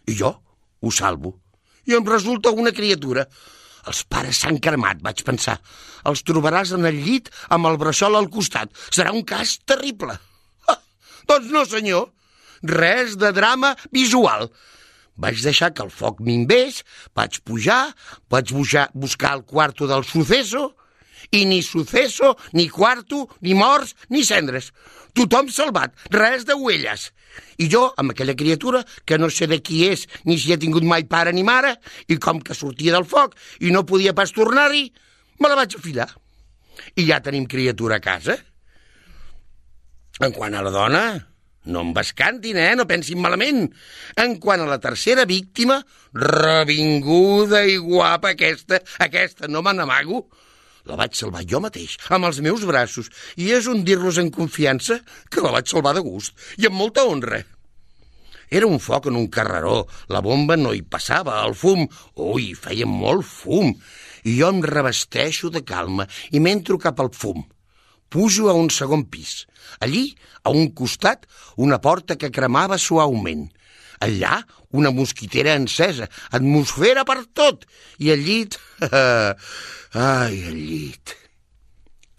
[0.09, 0.31] I jo
[0.85, 1.39] ho salvo.
[1.89, 3.25] I em resulta una criatura.
[3.89, 5.59] Els pares s'han cremat, vaig pensar.
[6.09, 8.73] Els trobaràs en el llit amb el bressol al costat.
[8.89, 10.17] Serà un cas terrible.
[10.69, 10.79] Ah,
[11.29, 12.11] doncs no, senyor.
[12.65, 14.49] Res de drama visual.
[15.17, 16.83] Vaig deixar que el foc minvés,
[17.15, 17.95] vaig pujar,
[18.31, 20.73] vaig buscar, buscar el quarto del suceso,
[21.31, 24.73] i ni suceso, ni quarto, ni morts, ni cendres.
[25.15, 27.11] Tothom salvat, res de huelles.
[27.59, 30.87] I jo, amb aquella criatura, que no sé de qui és, ni si ha tingut
[30.87, 31.77] mai pare ni mare,
[32.11, 34.89] i com que sortia del foc i no podia pas tornar-hi,
[35.41, 36.11] me la vaig afilar.
[36.99, 38.37] I ja tenim criatura a casa.
[40.23, 41.05] En quant a la dona,
[41.65, 42.73] no em bascantin, eh?
[42.77, 43.67] No pensin malament.
[44.21, 45.81] En quant a la tercera víctima,
[46.13, 50.27] revinguda i guapa aquesta, aquesta no me n'amago,
[50.85, 53.09] la vaig salvar jo mateix, amb els meus braços,
[53.41, 54.99] i és un dir-los en confiança
[55.33, 57.41] que la vaig salvar de gust i amb molta honra.
[58.53, 61.87] Era un foc en un carreró, la bomba no hi passava, el fum,
[62.21, 63.73] ui, feia molt fum,
[64.29, 67.41] i jo em revesteixo de calma i m'entro cap al fum.
[68.15, 69.49] Pujo a un segon pis.
[69.83, 70.15] Allí,
[70.47, 73.49] a un costat, una porta que cremava suaument.
[74.07, 74.37] Allà,
[74.71, 77.67] una mosquitera encesa, atmosfera per tot.
[77.99, 78.59] I el llit...
[80.05, 81.17] Ai, el llit...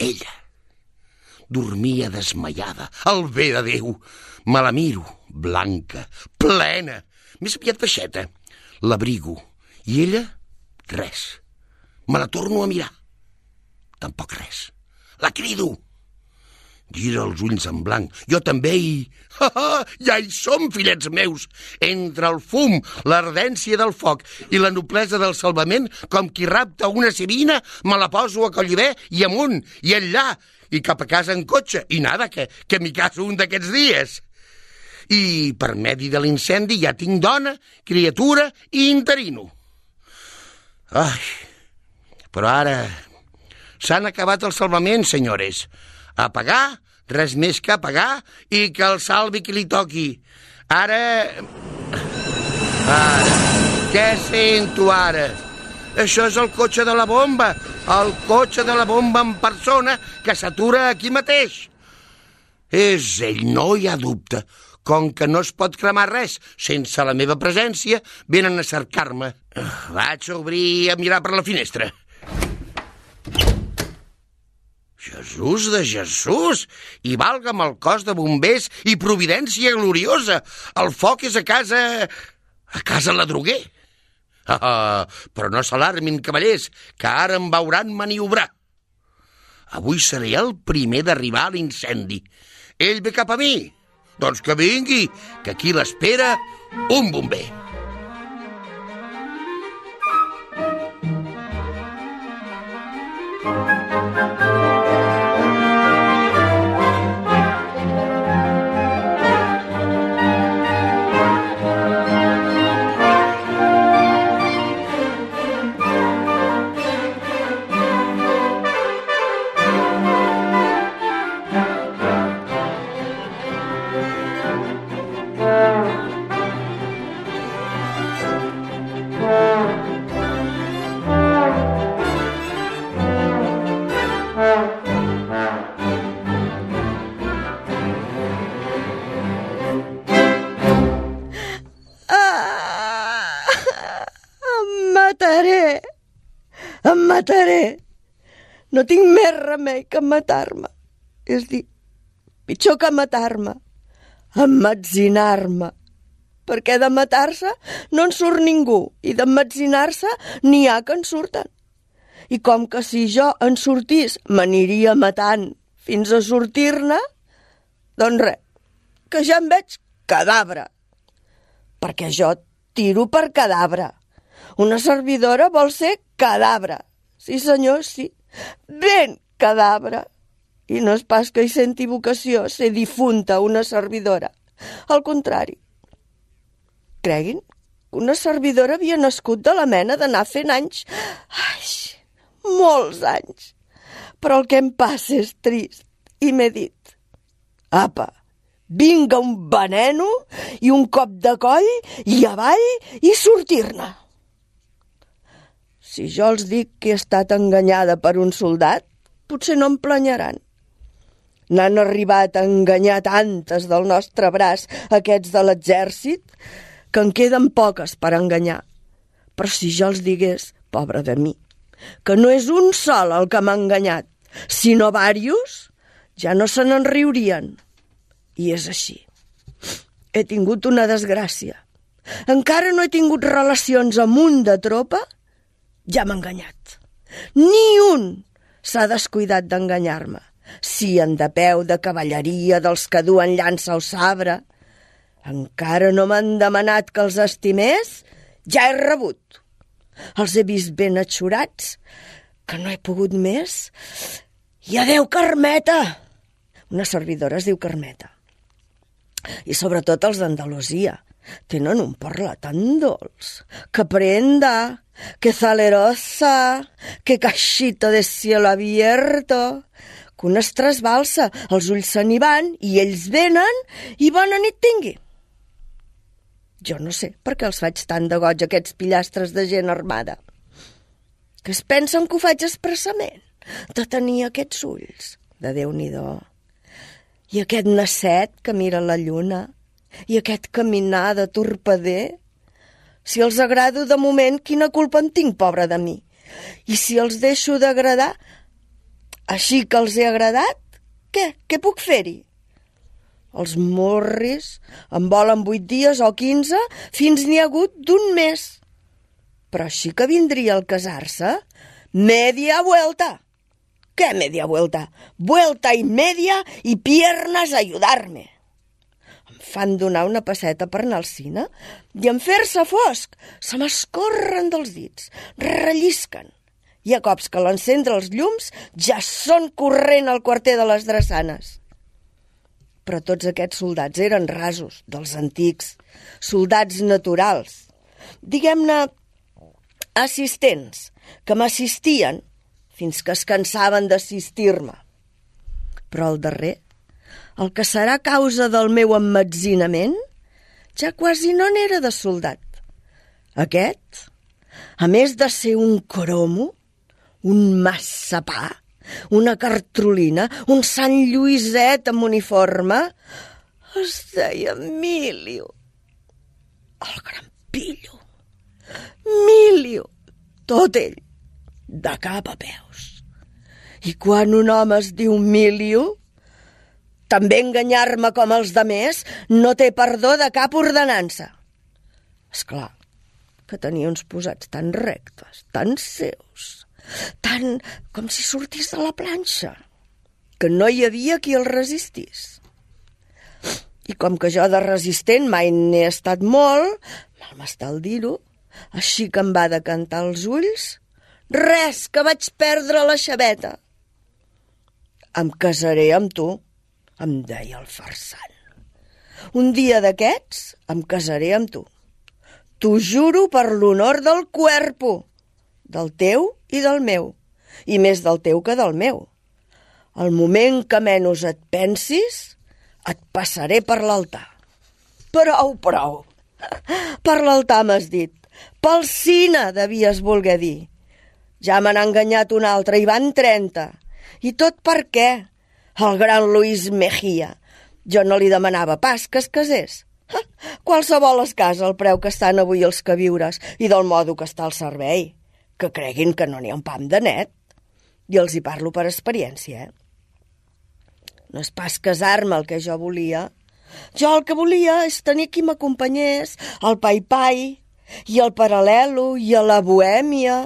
[0.04, 0.34] Ella.
[1.48, 3.96] Dormia desmaiada, el bé de Déu.
[4.52, 6.04] Me la miro, blanca,
[6.36, 7.00] plena,
[7.40, 8.28] més aviat baixeta.
[8.84, 9.40] L'abrigo.
[9.88, 10.26] I ella,
[10.92, 11.40] res.
[12.12, 12.92] Me la torno a mirar.
[14.04, 14.66] Tampoc res.
[15.24, 15.72] La crido.
[16.94, 18.12] Gira els ulls en blanc.
[18.30, 18.92] Jo també i...
[19.36, 21.48] Ha, ha, ja hi som, fillets meus!
[21.84, 22.78] Entre el fum,
[23.10, 24.22] l'ardència del foc
[24.54, 28.92] i la noblesa del salvament, com qui rapta una sirina, me la poso a Collibè
[29.18, 30.30] i amunt, i enllà,
[30.72, 34.16] i cap a casa en cotxe, i nada, que, que m'hi caso un d'aquests dies.
[35.12, 39.50] I per medi de l'incendi ja tinc dona, criatura i interino.
[40.96, 41.20] Ai,
[42.32, 42.78] però ara...
[43.86, 45.66] S'han acabat els salvaments, senyores.
[46.16, 46.80] A pagar,
[47.12, 50.10] res més que a pagar i que el salvi qui li toqui.
[50.72, 51.02] Ara...
[52.90, 53.42] Ara...
[53.96, 55.30] Què sento ara?
[56.04, 57.54] Això és el cotxe de la bomba,
[57.96, 59.94] el cotxe de la bomba en persona
[60.26, 61.70] que s'atura aquí mateix.
[62.68, 64.42] És ell, no hi ha dubte.
[64.86, 69.32] Com que no es pot cremar res sense la meva presència, venen a cercar-me.
[69.96, 71.88] Vaig a obrir a mirar per la finestra.
[75.06, 76.66] Jesús de Jesús!
[77.06, 80.42] I valga'm el cos de bombers i providència gloriosa!
[80.82, 81.80] El foc és a casa...
[82.76, 83.62] a casa la droguer.
[84.46, 88.48] Ah, ah, però no s'alarmin, cavallers, que ara em veuran maniobrar.
[89.78, 92.22] Avui seré el primer d'arribar a l'incendi.
[92.78, 93.70] Ell ve cap a mi.
[94.22, 95.06] Doncs que vingui,
[95.44, 96.34] que aquí l'espera
[96.90, 97.46] un bomber.
[146.86, 147.78] Em mataré.
[148.74, 150.70] No tinc més remei que matar-me.
[151.26, 151.64] És dir,
[152.46, 153.56] pitjor que matar-me,
[154.46, 155.72] emmetzinar-me.
[156.46, 157.50] Perquè de matar-se
[157.98, 160.12] no en surt ningú i d'emmetzinar-se
[160.46, 161.50] n'hi ha que en surten.
[162.30, 165.50] I com que si jo en sortís m'aniria matant
[165.88, 167.00] fins a sortir-ne,
[167.98, 168.40] doncs res,
[169.10, 170.68] que ja em veig cadàvere
[171.86, 172.32] perquè jo
[172.74, 173.92] tiro per cadàvere.
[174.58, 176.80] Una servidora vol ser cadàvere.
[177.18, 178.12] Sí, senyor, sí.
[178.68, 180.06] Ben cadàvere.
[180.68, 184.32] I no és pas que hi senti vocació ser difunta una servidora.
[184.90, 185.60] Al contrari.
[187.06, 187.44] Creguin
[187.96, 190.84] una servidora havia nascut de la mena d'anar fent anys...
[191.48, 191.70] Ai,
[192.60, 193.54] molts anys.
[194.20, 195.86] Però el que em passa és trist.
[196.20, 196.96] I m'he dit...
[197.76, 198.10] Apa,
[198.68, 200.08] vinga un veneno
[200.60, 201.70] i un cop de coll
[202.06, 202.68] i avall
[203.02, 203.88] i sortir-ne.
[205.96, 208.84] Si jo els dic que he estat enganyada per un soldat,
[209.32, 210.42] potser no em planyaran.
[211.56, 214.66] N'han arribat a enganyar tantes del nostre braç,
[214.98, 216.36] aquests de l'exèrcit,
[216.92, 218.60] que en queden poques per enganyar.
[219.40, 221.32] Però si jo els digués, pobre de mi,
[222.04, 224.10] que no és un sol el que m'ha enganyat,
[224.52, 225.58] sinó vàrios,
[226.20, 227.54] ja no se n'en riurien.
[228.36, 229.00] I és així.
[230.12, 231.56] He tingut una desgràcia.
[232.28, 235.06] Encara no he tingut relacions amb un de tropa,
[235.88, 236.78] ja m'ha enganyat.
[237.38, 238.08] Ni un
[238.66, 240.22] s'ha descuidat d'enganyar-me.
[240.62, 244.40] Sien de peu, de cavalleria, dels que duen llança o sabre.
[245.26, 248.04] Encara no m'han demanat que els estimés,
[248.46, 249.42] ja he rebut.
[250.22, 251.78] Els he vist ben atxurats,
[252.46, 253.72] que no he pogut més.
[254.70, 255.80] I adeu, Carmeta!
[256.74, 258.16] Una servidora es diu Carmeta
[259.46, 260.96] i sobretot els d'Andalusia.
[261.48, 263.44] Tenen un parla tan dolç.
[263.72, 264.84] Que prenda,
[265.20, 266.64] que salerosa,
[267.04, 269.66] que cachito de cielo abierto,
[270.18, 273.64] que una es trasbalsa, els ulls se n'hi van i ells venen
[273.98, 274.96] i bona nit tingui.
[276.66, 280.18] Jo no sé per què els faig tant de goig aquests pillastres de gent armada.
[281.44, 283.22] Que es pensen que ho faig expressament,
[283.78, 285.12] de tenir aquests ulls
[285.44, 286.16] de Déu-n'hi-do.
[287.36, 289.44] I aquest nasset que mira la lluna,
[290.08, 292.18] i aquest caminar de torpeder.
[293.06, 296.00] Si els agrado de moment, quina culpa en tinc, pobra de mi?
[296.66, 298.14] I si els deixo d'agradar,
[299.30, 300.58] així que els he agradat,
[301.14, 301.32] què?
[301.48, 302.20] Què puc fer-hi?
[303.36, 304.60] Els morris
[304.96, 306.60] en volen vuit dies o quinze,
[306.96, 308.46] fins n'hi ha hagut d'un mes.
[309.52, 311.38] Però així que vindria el casar-se,
[311.92, 313.22] media vuelta.
[313.96, 314.92] ¿Qué media vuelta?
[315.18, 318.35] Vuelta y media y piernas a ayudarme.
[319.46, 321.46] Fan donar una passeta per anar al cine
[322.02, 326.32] i en fer-se fosc se m'escorren dels dits, rellisquen.
[326.86, 328.52] I a cops que l'encendre els llums
[328.88, 331.56] ja són corrent al quarter de les drassanes.
[332.86, 335.74] Però tots aquests soldats eren rasos, dels antics,
[336.22, 337.64] soldats naturals,
[338.22, 338.84] diguem-ne
[339.98, 340.92] assistents,
[341.26, 342.22] que m'assistien
[342.76, 344.76] fins que es cansaven d'assistir-me.
[345.90, 346.58] Però el darrer,
[347.40, 349.96] el que serà causa del meu emmetzinament,
[350.80, 352.42] ja quasi no n'era de soldat.
[353.36, 354.06] Aquest,
[354.80, 356.54] a més de ser un cromo,
[357.28, 358.52] un massapà,
[359.18, 362.80] una cartrolina, un Sant Lluïset amb uniforme,
[363.82, 365.50] es deia Emilio.
[366.86, 368.00] El gran pillo.
[369.04, 369.90] Emilio.
[370.46, 370.96] Tot ell
[371.68, 373.04] de cap a peus.
[373.86, 375.96] I quan un home es diu Milio,
[377.16, 381.32] també enganyar-me com els de més no té perdó de cap ordenança.
[382.36, 382.70] És clar
[383.48, 386.66] que tenia uns posats tan rectes, tan seus,
[387.24, 387.60] tan
[387.96, 389.54] com si sortís de la planxa,
[390.42, 392.42] que no hi havia qui el resistís.
[393.86, 396.82] I com que jo de resistent mai n'he estat molt,
[397.22, 398.18] mal m'està el dir-ho,
[398.74, 400.74] així que em va decantar els ulls
[401.34, 403.56] Res, que vaig perdre la xaveta.
[405.18, 406.28] Em casaré amb tu,
[407.04, 408.36] em deia el farsant.
[409.34, 411.64] Un dia d'aquests em casaré amb tu.
[412.60, 415.06] T'ho juro per l'honor del cuerpo,
[415.64, 417.14] del teu i del meu,
[417.66, 419.06] i més del teu que del meu.
[419.96, 422.36] El moment que menys et pensis,
[422.88, 424.28] et passaré per l'altar.
[425.16, 426.04] Prou, prou.
[427.06, 428.12] Per l'altar m'has dit.
[428.62, 430.68] Pel cine devies voler dir.
[431.40, 433.70] Ja me n'ha enganyat un altre, i van 30.
[434.28, 435.10] I tot per què?
[435.78, 437.42] El gran Luis Mejía.
[437.84, 439.84] Jo no li demanava pas que es casés.
[440.08, 440.22] Ha,
[440.64, 444.48] qualsevol es casa al preu que estan avui els queviures i del modo que està
[444.48, 445.10] el servei.
[445.60, 447.34] Que creguin que no n'hi ha un pam de net.
[448.08, 449.72] I els hi parlo per experiència, eh?
[451.36, 453.28] No és pas casar-me el que jo volia.
[454.00, 457.48] Jo el que volia és tenir qui m'acompanyés al pai-pai
[458.08, 460.38] i al paral·lelo i a la bohèmia.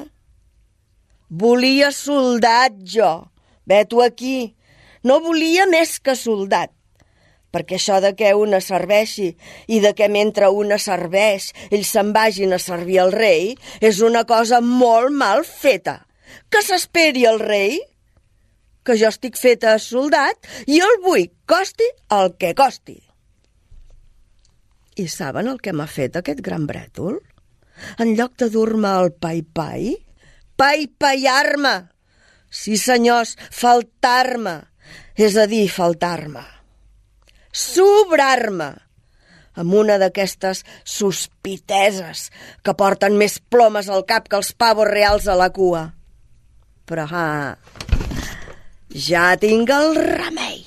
[1.29, 3.29] Volia soldat, jo.
[3.69, 4.55] Veto aquí.
[5.03, 6.73] No volia més que soldat.
[7.49, 9.31] Perquè això de que una serveixi
[9.67, 14.25] i de que mentre una serveix ells se'n vagin a servir al rei és una
[14.29, 16.03] cosa molt mal feta.
[16.49, 17.79] Que s'esperi el rei?
[18.85, 22.99] Que jo estic feta a soldat i el vull, costi el que costi.
[24.99, 27.17] I saben el que m'ha fet aquest gran brètol?
[27.97, 29.93] En lloc de dur-me al pai-pai,
[30.59, 31.75] pai-paiar-me.
[32.49, 34.68] Sí, senyors, faltar-me.
[35.15, 36.43] És a dir, faltar-me.
[37.51, 38.69] Sobrar-me
[39.59, 42.29] amb una d'aquestes sospiteses
[42.63, 45.89] que porten més plomes al cap que els pavos reals a la cua.
[46.89, 47.57] Però, ah,
[48.89, 50.63] ja tinc el remei.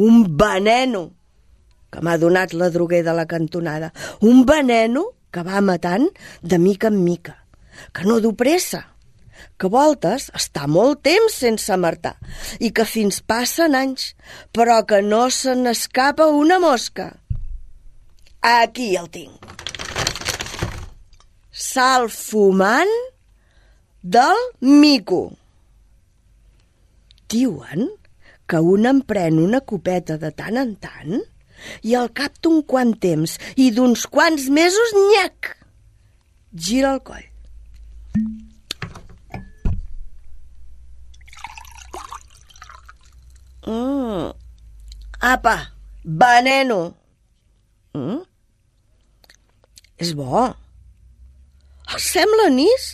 [0.00, 1.10] Un veneno
[1.90, 3.90] que m'ha donat la droguer de la cantonada.
[4.22, 6.06] Un veneno que va matant
[6.42, 7.36] de mica en mica,
[7.92, 8.86] que no du pressa,
[9.60, 12.16] que voltes està molt temps sense martar
[12.58, 14.14] i que fins passen anys,
[14.52, 17.10] però que no se n'escapa una mosca.
[18.40, 19.46] Aquí el tinc.
[21.50, 22.92] Sal fumant
[24.02, 25.22] del mico.
[27.30, 27.90] Diuen
[28.50, 31.20] que un emprèn una copeta de tant en tant
[31.86, 35.54] i al cap d'un quant temps i d'uns quants mesos, nyac!
[36.56, 37.26] Gira el coll.
[43.70, 44.32] Mm.
[45.20, 45.56] Apa,
[46.04, 46.80] veneno.
[47.94, 48.22] Mm?
[50.00, 50.48] És bo.
[51.90, 52.86] Els sembla anís?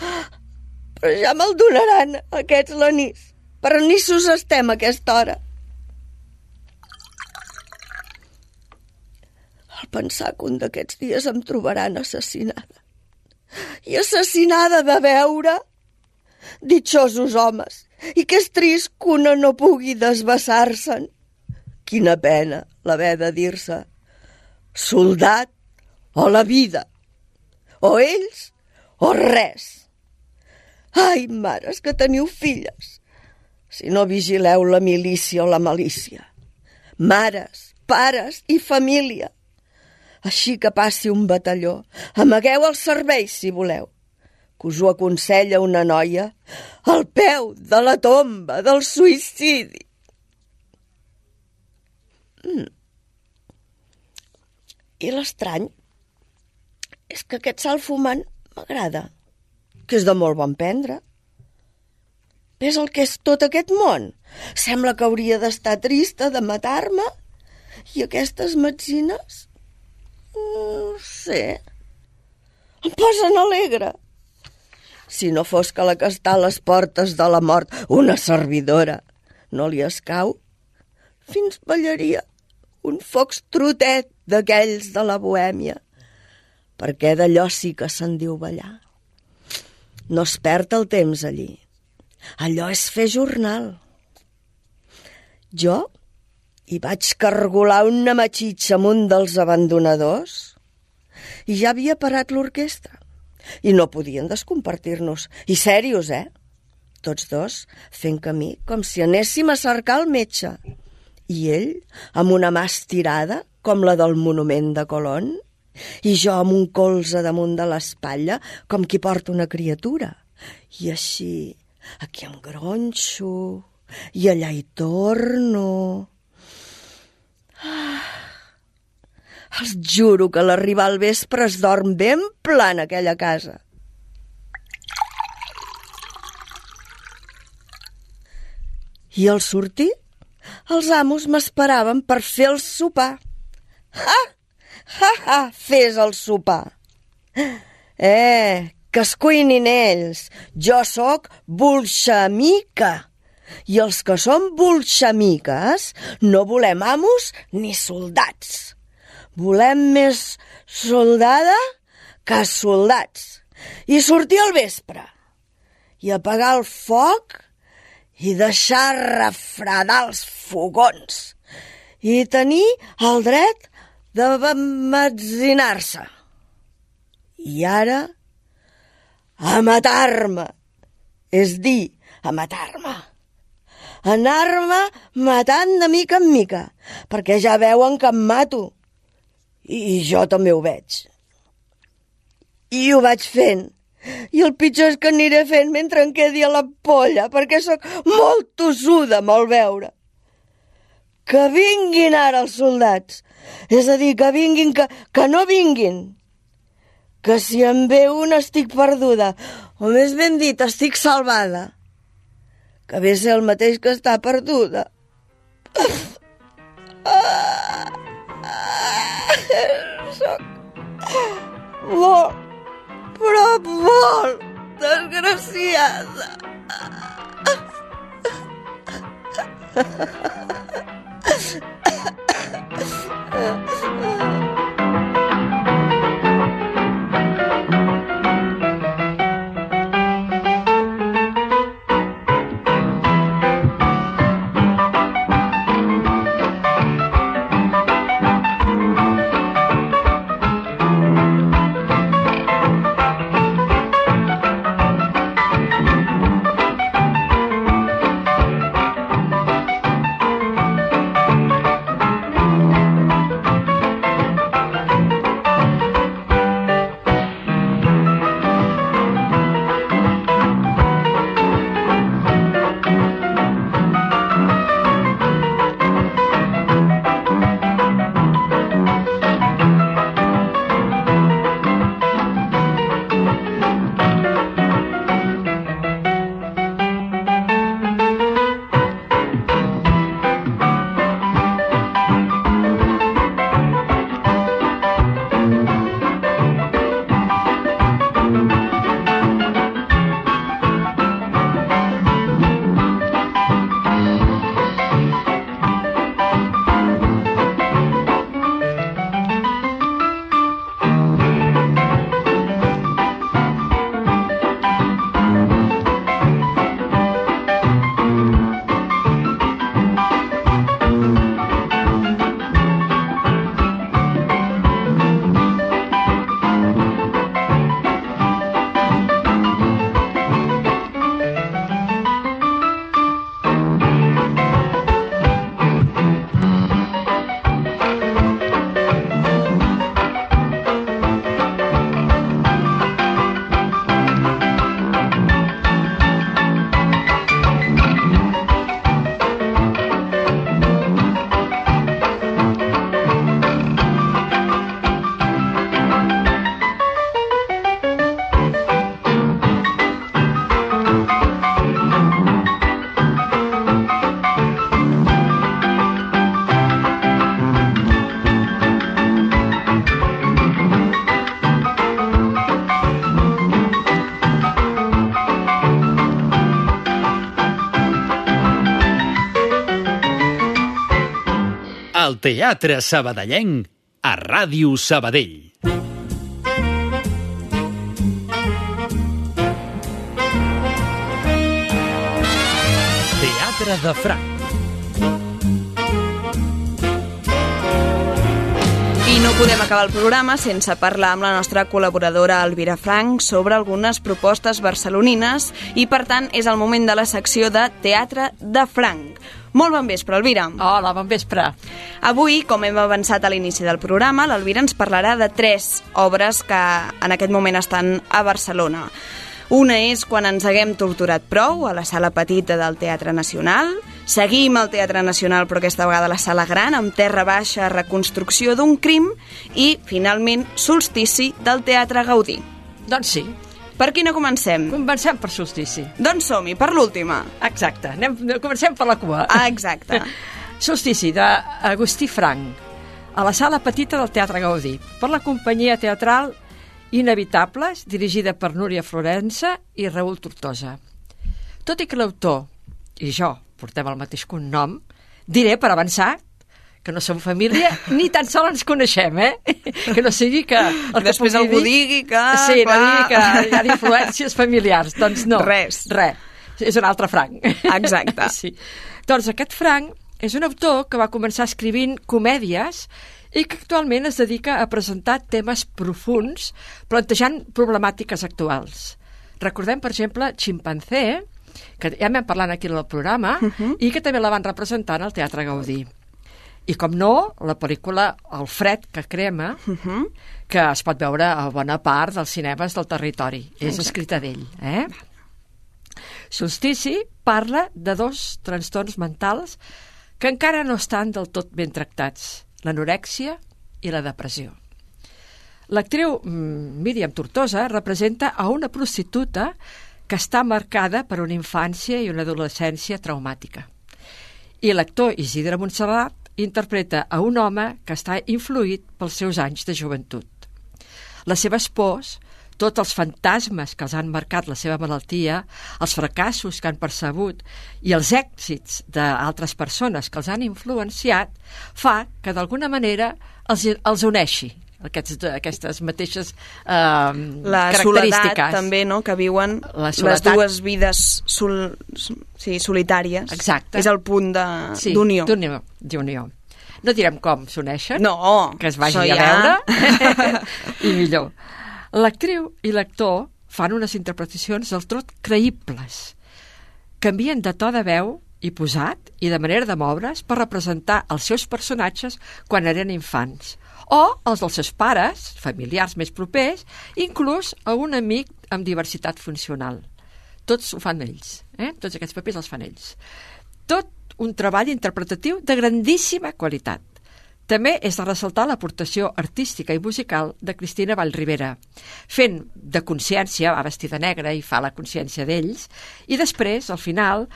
[1.02, 3.32] Però ja me'l donaran, aquests l'anís.
[3.62, 5.36] Per anissos estem a aquesta hora.
[9.80, 12.78] Al pensar que un d'aquests dies em trobaran assassinada.
[13.84, 15.58] I assassinada de veure
[16.62, 17.82] ditxosos homes,
[18.16, 21.08] i que és trist que una no pugui desbassar-se'n.
[21.88, 23.82] Quina pena l'haver de dir-se
[24.74, 25.50] soldat
[26.14, 26.86] o la vida,
[27.80, 28.50] o ells
[28.98, 29.88] o res.
[30.92, 32.98] Ai, mares, que teniu filles,
[33.72, 36.28] si no vigileu la milícia o la malícia.
[36.98, 39.32] Mares, pares i família.
[40.22, 41.80] Així que passi un batalló,
[42.14, 43.88] amagueu els serveis si voleu,
[44.62, 46.28] que us ho aconsella una noia
[46.86, 49.80] al peu de la tomba del suïcidi.
[52.46, 52.68] Mm.
[55.02, 55.66] I l'estrany
[57.10, 58.22] és que aquest salt fumant
[58.54, 59.08] m'agrada,
[59.90, 61.00] que és de molt bon prendre.
[62.62, 64.12] Ves el que és tot aquest món.
[64.54, 67.08] Sembla que hauria d'estar trista de matar-me
[67.98, 69.42] i aquestes metzines,
[70.38, 71.42] no sé,
[72.86, 73.90] em posen alegre.
[75.12, 79.02] Si no fos que la que està a les portes de la mort, una servidora,
[79.52, 80.38] no li escau,
[81.28, 82.22] fins ballaria
[82.88, 85.76] un fox trotet d'aquells de la bohèmia,
[86.80, 88.80] perquè d'allò sí que se'n diu ballar.
[90.08, 91.52] No es perd el temps allí.
[92.42, 93.68] Allò és fer jornal.
[95.52, 95.76] Jo
[96.72, 100.36] hi vaig cargolar una matxitxa amb un dels abandonadors
[101.46, 103.01] i ja havia parat l'orquestra.
[103.62, 105.28] I no podien descompartir-nos.
[105.46, 106.28] I serios, eh?
[107.02, 110.54] Tots dos fent camí com si anéssim a cercar el metge.
[111.28, 111.72] I ell
[112.18, 115.32] amb una mà estirada, com la del monument de Colón,
[116.04, 118.38] i jo amb un colze damunt de l'espatlla,
[118.68, 120.12] com qui porta una criatura.
[120.82, 121.54] I així,
[122.04, 123.34] aquí em gronxo,
[124.18, 125.68] i allà hi torno.
[127.62, 128.31] Ah,
[129.60, 133.58] els juro que l'arribar al vespre es dorm ben pla en aquella casa.
[139.12, 139.90] I al sortir,
[140.72, 143.18] els amos m'esperaven per fer el sopar.
[143.92, 144.20] Ha!
[144.98, 145.40] Ha, ha!
[145.52, 146.78] Fes el sopar!
[147.98, 150.30] Eh, que es cuinin ells!
[150.56, 152.94] Jo sóc bolxamica!
[153.68, 155.90] I els que som bolxamiques
[156.24, 158.61] no volem amos ni soldats.
[159.38, 161.56] Volem més soldada
[162.28, 163.42] que soldats.
[163.86, 165.04] I sortir al vespre.
[166.02, 167.38] I apagar el foc
[168.22, 171.20] i deixar refredar els fogons.
[172.02, 172.66] I tenir
[173.00, 173.68] el dret
[174.14, 176.02] de bemmetzinar-se.
[177.42, 178.02] I ara,
[179.38, 180.46] a matar-me.
[181.32, 182.92] És dir, a matar-me.
[184.12, 184.80] Anar-me
[185.14, 186.62] matant de mica en mica,
[187.08, 188.64] perquè ja veuen que em mato.
[189.64, 191.04] I jo també ho veig.
[192.72, 193.68] I ho vaig fent.
[194.34, 197.84] I el pitjor és que aniré fent mentre em quedi a la polla, perquè sóc
[198.08, 199.92] molt tossuda, mal veure.
[201.28, 203.22] Que vinguin ara els soldats.
[203.70, 206.02] És a dir, que vinguin, que, que no vinguin.
[207.22, 209.30] Que si em ve un estic perduda,
[209.78, 211.68] o més ben dit, estic salvada.
[212.90, 214.88] Que ve ser el mateix que està perduda.
[217.06, 217.86] Ah,
[218.52, 219.32] ah,
[220.18, 220.40] soc
[221.90, 222.32] molt,
[223.18, 224.38] però molt
[224.82, 226.28] desgraciada.
[382.02, 383.68] El Teatre Sabadellenc
[384.02, 385.52] a Ràdio Sabadell.
[393.20, 394.48] Teatre de Franc.
[399.06, 403.54] I no podem acabar el programa sense parlar amb la nostra col·laboradora Elvira Frank sobre
[403.54, 408.66] algunes propostes barcelonines i, per tant, és el moment de la secció de Teatre de
[408.66, 409.22] Franc.
[409.52, 410.46] Molt bon vespre, Elvira.
[410.48, 411.50] Hola, bon vespre.
[412.08, 416.62] Avui, com hem avançat a l'inici del programa, l'Elvira ens parlarà de tres obres que
[417.04, 418.86] en aquest moment estan a Barcelona.
[419.52, 423.74] Una és quan ens haguem torturat prou, a la sala petita del Teatre Nacional.
[424.08, 428.56] Seguim al Teatre Nacional, però aquesta vegada a la sala gran, amb terra baixa, reconstrucció
[428.56, 429.10] d'un crim.
[429.52, 432.38] I, finalment, Solstici del Teatre Gaudí.
[432.88, 433.26] Doncs sí,
[433.78, 434.68] Per quina comencem?
[434.70, 435.84] Comencem per solstici.
[435.98, 437.22] Doncs som-hi, per l'última.
[437.48, 437.94] Exacte.
[437.96, 439.24] Anem, comencem per la cua.
[439.28, 440.02] Ah, exacte.
[440.62, 442.60] Solstici, d'Agustí Frank,
[443.18, 446.30] a la sala petita del Teatre Gaudí, per la companyia teatral
[446.92, 450.76] Inevitables, dirigida per Núria Florença i Raül Tortosa.
[451.64, 452.44] Tot i que l'autor
[453.00, 454.76] i jo portem el mateix cognom,
[455.24, 456.18] diré per avançar
[456.82, 459.32] que no som família, ni tan sols ens coneixem, eh?
[459.94, 460.58] Que no sigui que...
[460.58, 462.82] El que Després algú dir- digui que, Sí, no clar.
[462.82, 464.96] digui que hi ha influències familiars.
[464.98, 465.38] Doncs no.
[465.46, 465.84] Res.
[465.94, 466.16] Res.
[466.60, 467.38] És un altre Frank.
[467.44, 468.28] Exacte.
[468.34, 468.50] Sí.
[469.06, 472.84] Doncs aquest Frank és un autor que va començar escrivint comèdies
[473.34, 476.50] i que actualment es dedica a presentar temes profuns
[476.90, 478.96] plantejant problemàtiques actuals.
[479.40, 481.22] Recordem, per exemple, Ximpanzé,
[481.80, 483.38] que ja m'hem parlat aquí al programa,
[483.82, 485.80] i que també la van representar al Teatre Gaudí.
[486.70, 489.56] I com no, la pel·lícula El fred que crema,
[490.48, 493.42] que es pot veure a bona part dels cinemes del territori.
[493.58, 494.86] És escrita d'ell, eh?
[496.30, 499.58] Solstici parla de dos trastorns mentals
[500.18, 503.36] que encara no estan del tot ben tractats, l'anorèxia
[503.82, 504.52] i la depressió.
[505.72, 509.52] L'actriu mm, Míriam Tortosa representa a una prostituta
[510.06, 513.66] que està marcada per una infància i una adolescència traumàtica.
[514.62, 519.74] I l'actor Isidre Montserrat interpreta a un home que està influït pels seus anys de
[519.76, 520.28] joventut.
[521.28, 522.16] Les seves pors,
[522.58, 525.42] tots els fantasmes que els han marcat la seva malaltia,
[525.82, 527.42] els fracassos que han percebut
[527.82, 531.32] i els èxits d'altres persones que els han influenciat,
[531.74, 533.14] fa que d'alguna manera
[533.48, 534.52] els, els uneixi
[534.84, 536.32] aquests, aquestes mateixes
[536.66, 536.74] eh,
[537.44, 538.50] La característiques.
[538.54, 541.76] també, no?, que viuen La les dues vides sol...
[542.36, 543.32] sí, solitàries.
[543.32, 543.78] Exacte.
[543.78, 545.24] És el punt de- Sí, d'unió.
[545.26, 545.62] d'unió.
[545.80, 546.28] d'unió.
[546.82, 548.02] No direm com s'uneixen.
[548.02, 550.40] No, que es vagi això a ja- veure
[550.88, 551.30] i millor.
[551.92, 556.16] L'actriu i l'actor fan unes interpretacions del tot creïbles.
[557.02, 561.22] Canvien de to de veu i posat i de manera de moure's per representar els
[561.30, 562.16] seus personatges
[562.48, 563.56] quan eren infants
[563.92, 566.64] o els dels seus pares, familiars més propers,
[566.96, 569.82] inclús a un amic amb diversitat funcional.
[570.48, 571.74] Tots ho fan ells, eh?
[571.78, 572.94] tots aquests papers els fan ells.
[573.68, 576.82] Tot un treball interpretatiu de grandíssima qualitat.
[577.52, 581.50] També és de ressaltar l'aportació artística i musical de Cristina Vallribera,
[582.08, 585.66] fent de consciència, va vestida negra i fa la consciència d'ells,
[586.06, 587.26] i després, al final,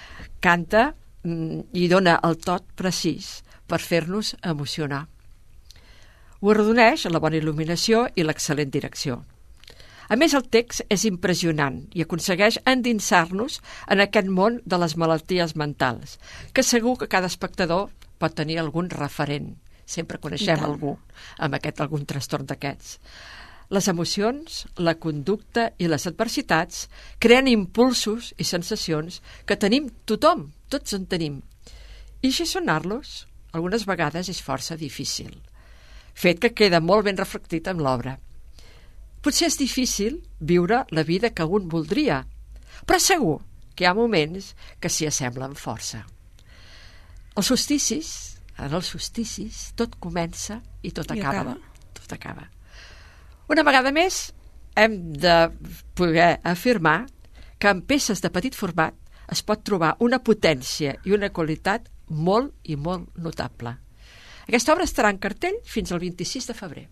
[0.41, 0.89] canta
[1.27, 5.05] mm, i dona el tot precís per fer-nos emocionar.
[6.41, 9.23] Ho arrodoneix la bona il·luminació i l'excel·lent direcció.
[10.09, 13.59] A més, el text és impressionant i aconsegueix endinsar-nos
[13.91, 16.19] en aquest món de les malalties mentals,
[16.53, 17.89] que segur que cada espectador
[18.21, 19.57] pot tenir algun referent.
[19.87, 20.97] Sempre coneixem algú
[21.43, 23.01] amb aquest algun trastorn d'aquests.
[23.75, 26.87] Les emocions, la conducta i les adversitats
[27.19, 31.41] creen impulsos i sensacions que tenim tothom, tots en tenim.
[32.23, 33.25] I gestionar-los
[33.57, 35.33] algunes vegades és força difícil,
[36.17, 38.17] fet que queda molt ben reflectit en l'obra.
[39.23, 42.23] Potser és difícil viure la vida que un voldria,
[42.87, 43.41] però segur
[43.77, 46.05] que hi ha moments que s'hi assemblen força.
[47.37, 48.11] Els solsticis,
[48.57, 51.53] en els solsticis, tot comença i tot I acaba.
[51.53, 51.91] acaba.
[51.99, 52.47] Tot acaba.
[53.53, 54.31] Una vegada més,
[54.77, 55.37] hem de
[55.95, 57.05] poder afirmar
[57.59, 58.97] que en peces de petit format
[59.33, 63.77] es pot trobar una potència i una qualitat molt i molt notable.
[64.47, 66.85] Aquesta obra estarà en cartell fins al 26 de febrer.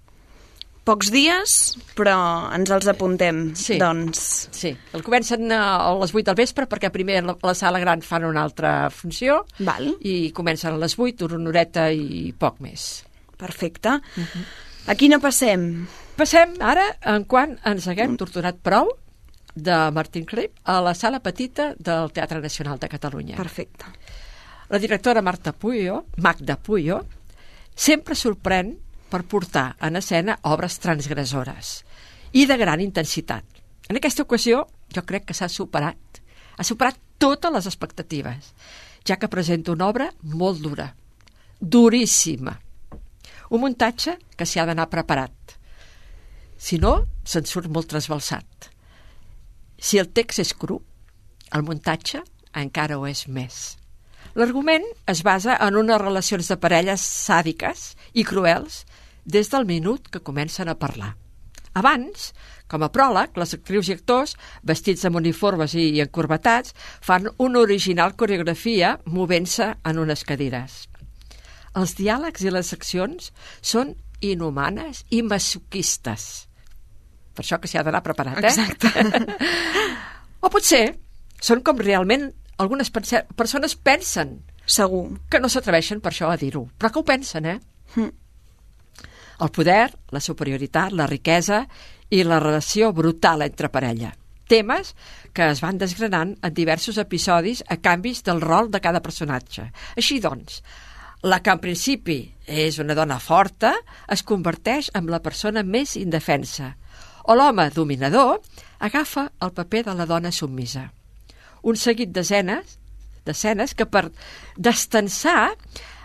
[0.84, 1.52] Pocs dies,
[1.96, 2.14] però
[2.52, 3.78] ens els apuntem, Sí.
[3.80, 4.48] doncs.
[4.52, 8.24] Sí, el comencen a les 8 del vespre perquè primer a la, sala gran fan
[8.28, 9.94] una altra funció Val.
[10.04, 13.04] i comencen a les 8, una horeta i poc més.
[13.38, 13.96] Perfecte.
[14.86, 15.86] A quina passem?
[16.16, 18.90] Passem ara, en quan ens haguem torturat prou,
[19.54, 23.36] de Martin Crip a la sala petita del Teatre Nacional de Catalunya.
[23.36, 23.86] Perfecte.
[24.68, 27.04] La directora Marta Puyo, Magda Puyo,
[27.74, 28.74] sempre sorprèn
[29.10, 31.82] per portar en escena obres transgressores
[32.32, 33.44] i de gran intensitat.
[33.88, 34.64] En aquesta ocasió,
[34.94, 36.20] jo crec que s'ha superat.
[36.56, 38.52] Ha superat totes les expectatives,
[39.06, 40.88] ja que presenta una obra molt dura,
[41.60, 42.56] duríssima.
[43.50, 45.56] Un muntatge que s'hi ha d'anar preparat.
[46.56, 48.70] Si no, se'n surt molt trasbalsat.
[49.78, 50.80] Si el text és cru,
[51.52, 52.22] el muntatge
[52.56, 53.76] encara ho és més.
[54.34, 58.82] L'argument es basa en unes relacions de parelles sàdiques i cruels
[59.24, 61.14] des del minut que comencen a parlar.
[61.74, 62.32] Abans,
[62.70, 68.14] com a pròleg, les actrius i actors, vestits amb uniformes i encorbatats, fan una original
[68.18, 70.84] coreografia movent-se en unes cadires.
[71.74, 73.32] Els diàlegs i les accions
[73.62, 76.46] són inhumanes i masoquistes.
[77.34, 78.50] Per això que s'hi ha d'anar preparat, eh?
[78.50, 78.90] Exacte.
[80.44, 80.86] o potser
[81.42, 85.18] són com realment algunes persones pensen, Segur.
[85.28, 87.58] que no s'atreveixen per això a dir-ho, però que ho pensen, eh?
[87.96, 88.12] Mm.
[89.44, 91.64] El poder, la superioritat, la riquesa
[92.10, 94.14] i la relació brutal entre parella.
[94.48, 94.94] Temes
[95.34, 99.70] que es van desgranant en diversos episodis a canvis del rol de cada personatge.
[99.96, 100.60] Així doncs,
[101.24, 103.72] la que en principi és una dona forta
[104.12, 106.74] es converteix en la persona més indefensa,
[107.24, 108.42] o l'home dominador
[108.84, 110.90] agafa el paper de la dona submisa.
[111.64, 112.78] Un seguit d'escenes
[113.24, 114.10] d'escenes que per
[114.56, 115.54] destensar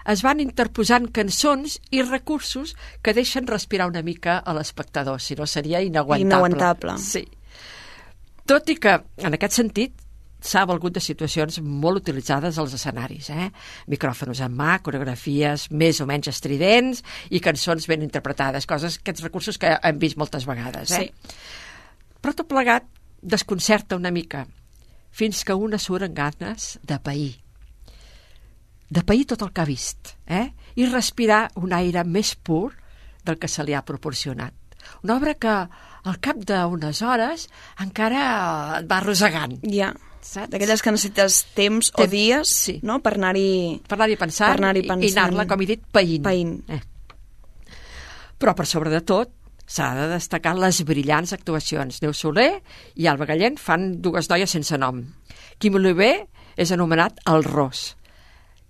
[0.10, 5.46] es van interposant cançons i recursos que deixen respirar una mica a l'espectador, si no
[5.46, 6.26] seria inaguantable.
[6.26, 6.96] Inaguantable.
[7.04, 7.26] Sí.
[8.50, 10.00] Tot i que, en aquest sentit,
[10.40, 13.50] s'ha valgut de situacions molt utilitzades als escenaris, eh?
[13.92, 19.60] Micròfons en mà, coreografies més o menys estridents i cançons ben interpretades, coses, aquests recursos
[19.60, 21.10] que hem vist moltes vegades, eh?
[21.10, 21.36] Sí.
[22.24, 22.88] Però tot plegat
[23.22, 24.46] desconcerta una mica,
[25.12, 27.32] fins que una surt amb ganes de pair.
[28.90, 30.48] De pair tot el que ha vist, eh?
[30.76, 32.72] I respirar un aire més pur
[33.26, 34.54] del que se li ha proporcionat.
[35.04, 35.52] Una obra que,
[36.10, 37.48] al cap d'unes hores,
[37.84, 38.22] encara
[38.80, 39.60] et va arrossegant.
[39.70, 39.92] Ja.
[40.20, 40.50] Saps?
[40.52, 42.80] D'aquelles que necessites temps o Temps, dies sí.
[42.84, 42.98] no?
[43.04, 43.80] per anar-hi...
[43.88, 45.20] Per anar-hi pensant, Per anar-hi i- i pensant.
[45.28, 46.24] anar-la, com he dit, païnt.
[46.26, 46.56] Païnt.
[46.68, 46.82] Eh.
[48.40, 49.32] Però, per sobre de tot,
[49.70, 52.02] s'ha de destacar les brillants actuacions.
[52.02, 52.52] Neus Soler
[52.98, 55.04] i Alba Gallent fan dues noies sense nom.
[55.62, 56.26] Quim Oliver
[56.58, 57.94] és anomenat el Ros.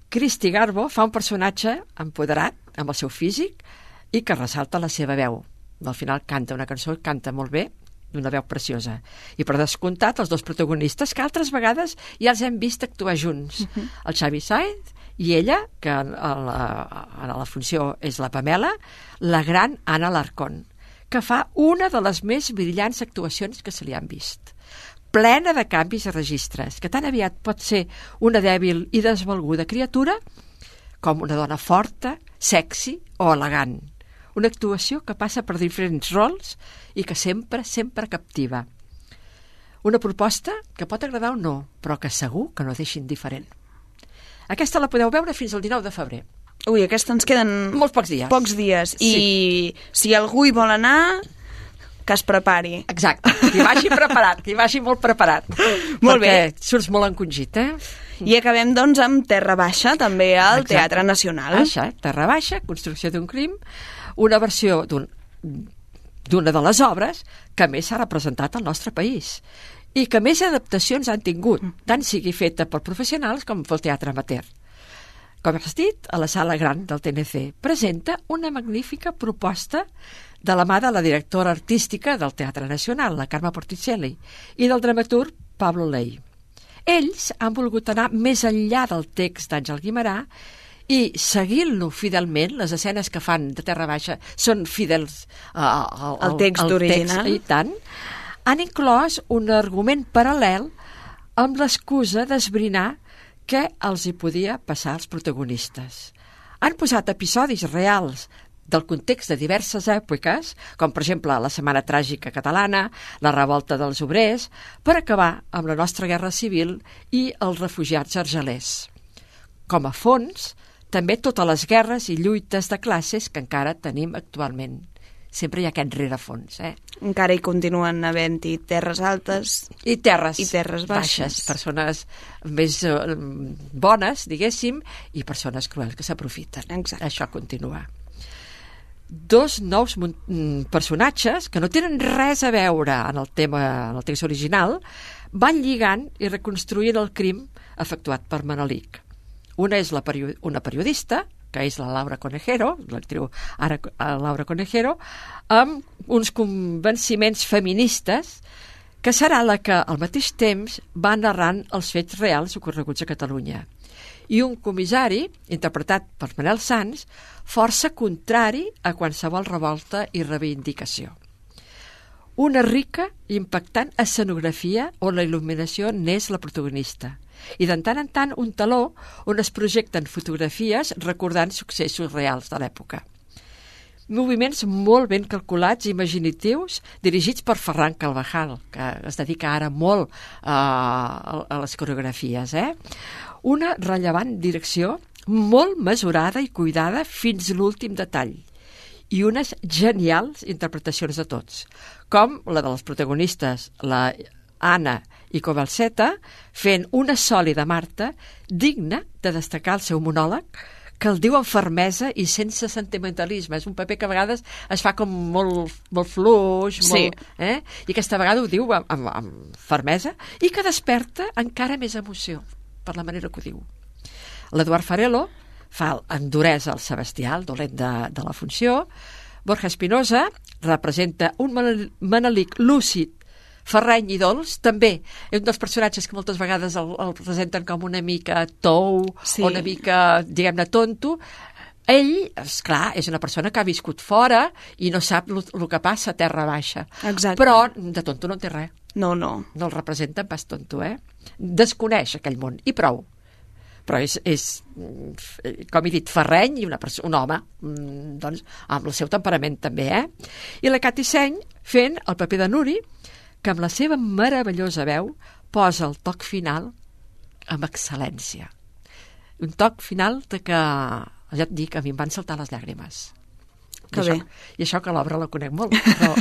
[0.09, 3.63] Cristi Garbo fa un personatge empoderat amb el seu físic
[4.11, 5.43] i que ressalta la seva veu.
[5.85, 7.69] Al final canta una cançó canta molt bé,
[8.11, 8.97] d'una veu preciosa.
[9.37, 13.61] I per descomptat, els dos protagonistes, que altres vegades ja els hem vist actuar junts.
[13.77, 16.59] El Xavi Sainz i ella, que en la,
[17.21, 18.71] en la funció és la Pamela,
[19.19, 20.63] la gran Anna Larcón,
[21.09, 24.53] que fa una de les més brillants actuacions que se li han vist
[25.11, 27.87] plena de canvis i registres, que tan aviat pot ser
[28.21, 30.19] una dèbil i desvalguda criatura
[31.01, 33.79] com una dona forta, sexy o elegant.
[34.35, 36.57] Una actuació que passa per diferents rols
[36.95, 38.65] i que sempre, sempre captiva.
[39.83, 43.47] Una proposta que pot agradar o no, però que segur que no deixa indiferent.
[44.49, 46.21] Aquesta la podeu veure fins al 19 de febrer.
[46.67, 48.27] Ui, aquesta ens queden Molts pocs dies.
[48.29, 48.95] pocs dies.
[48.99, 51.21] I si algú hi vol anar,
[52.05, 52.83] que es prepari.
[52.89, 55.45] Exacte, que hi vagi preparat, que hi vagi molt preparat.
[56.05, 57.71] Molt perquè surts molt encongit, eh?
[58.25, 60.73] I acabem, doncs, amb Terra Baixa, també al Exacte.
[60.73, 61.59] Teatre Nacional.
[61.61, 61.93] Això, eh?
[62.01, 63.53] Terra Baixa, construcció d'un crim,
[64.17, 65.07] una versió d'un
[66.29, 67.23] d'una de les obres
[67.57, 69.39] que més s'ha representat al nostre país
[69.97, 74.43] i que més adaptacions han tingut, tant sigui feta per professionals com pel teatre amateur.
[75.39, 79.85] Com has dit, a la sala gran del TNC presenta una magnífica proposta
[80.41, 84.11] de la mà de la directora artística del Teatre Nacional, la Carme Porticelli,
[84.57, 86.17] i del dramaturg Pablo Ley.
[86.85, 90.17] Ells han volgut anar més enllà del text d'Àngel Guimarà
[90.89, 95.21] i seguint-lo fidelment, les escenes que fan de Terra Baixa són fidels
[95.53, 97.27] uh, al, Al text original.
[97.29, 97.71] I tant,
[98.43, 100.71] han inclòs un argument paral·lel
[101.39, 102.89] amb l'excusa d'esbrinar
[103.49, 106.11] què els hi podia passar als protagonistes.
[106.61, 108.27] Han posat episodis reals
[108.69, 112.83] del context de diverses èpoques, com per exemple la Setmana Tràgica Catalana,
[113.25, 114.49] la Revolta dels Obrers,
[114.85, 116.77] per acabar amb la nostra Guerra Civil
[117.09, 118.73] i els refugiats argelers.
[119.69, 120.53] Com a fons,
[120.93, 124.83] també totes les guerres i lluites de classes que encara tenim actualment.
[125.29, 126.75] Sempre hi ha aquest rerefons, eh?
[126.99, 129.69] Encara hi continuen havent-hi terres altes.
[129.87, 131.39] I terres, I terres baixes.
[131.47, 132.03] Persones
[132.43, 133.15] més eh,
[133.71, 134.81] bones, diguéssim,
[135.15, 136.67] i persones cruels que s'aprofiten.
[136.99, 137.85] Això continua.
[139.09, 144.05] Dos nous mm, personatges que no tenen res a veure en el tema, en el
[144.05, 144.77] text original,
[145.31, 147.45] van lligant i reconstruint el crim
[147.79, 149.01] efectuat per Manelic.
[149.59, 154.45] Una és la perio una periodista, que és la Laura Conejero, l'actriu ara eh, Laura
[154.45, 154.97] Conejero,
[155.49, 158.39] amb uns convenciments feministes
[159.01, 163.63] que serà la que al mateix temps va narrant els fets reals ocorreguts a Catalunya.
[164.29, 167.05] I un comissari, interpretat per Manel Sans,
[167.49, 171.15] força contrari a qualsevol revolta i reivindicació.
[172.39, 177.17] Una rica i impactant escenografia on la il·luminació n'és la protagonista
[177.57, 178.93] i de tant en tant un taló
[179.25, 183.03] on es projecten fotografies recordant successos reals de l'època.
[184.09, 190.09] Moviments molt ben calculats i imaginatius dirigits per Ferran Calvajal, que es dedica ara molt
[190.41, 190.55] a,
[191.45, 192.55] a les coreografies.
[192.57, 192.71] Eh?
[193.45, 194.95] Una rellevant direcció
[195.29, 198.33] molt mesurada i cuidada fins l'últim detall
[199.13, 201.63] i unes genials interpretacions de tots,
[202.09, 204.09] com la de les protagonistes, la
[204.59, 204.99] Anna
[205.31, 206.13] i Covalseta,
[206.53, 208.13] fent una sòlida Marta
[208.49, 210.45] digna de destacar el seu monòleg,
[210.99, 213.55] que el diu amb fermesa i sense sentimentalisme.
[213.55, 217.05] És un paper que a vegades es fa com molt, molt fluix, Sí.
[217.07, 217.61] molt, eh?
[217.87, 222.43] i aquesta vegada ho diu amb, amb, amb fermesa i que desperta encara més emoció
[222.83, 223.61] per la manera que ho diu.
[224.51, 225.29] L'Eduard Farelo
[225.69, 228.87] fa enduresa el Sebastià, el dolent de, de la funció.
[229.45, 230.25] Borja Espinosa
[230.61, 233.18] representa un manel- manelic lúcid
[233.65, 235.01] ferreny i dolç, també
[235.31, 239.41] és un dels personatges que moltes vegades el, el presenten com una mica tou, Sí.
[239.43, 241.17] o una mica, diguem-ne, tonto.
[241.89, 244.43] Ell, és clar, és una persona que ha viscut fora
[244.77, 246.85] i no sap el que passa a terra baixa.
[247.09, 247.37] Exacte.
[247.41, 249.45] Però de tonto no té res No, no.
[249.55, 250.97] no el representa pas tonto, eh?
[251.37, 253.03] Desconeix aquell món, i prou.
[253.89, 254.43] Però és, és
[254.75, 259.57] mm, com he dit, ferreny i una un home, mm, doncs, amb el seu temperament
[259.61, 260.05] també, eh?
[260.61, 262.77] I la Cati Seny fent el paper de Nuri,
[263.41, 265.13] que amb la seva meravellosa veu
[265.51, 266.71] posa el toc final
[267.49, 268.49] amb excel·lència.
[269.39, 270.59] Un toc final de que,
[271.31, 272.99] ja et dic, a mi em van saltar les llàgrimes.
[273.89, 274.41] Que I això, bé.
[274.59, 275.73] I això que l'obra la conec molt.
[275.73, 276.11] Però...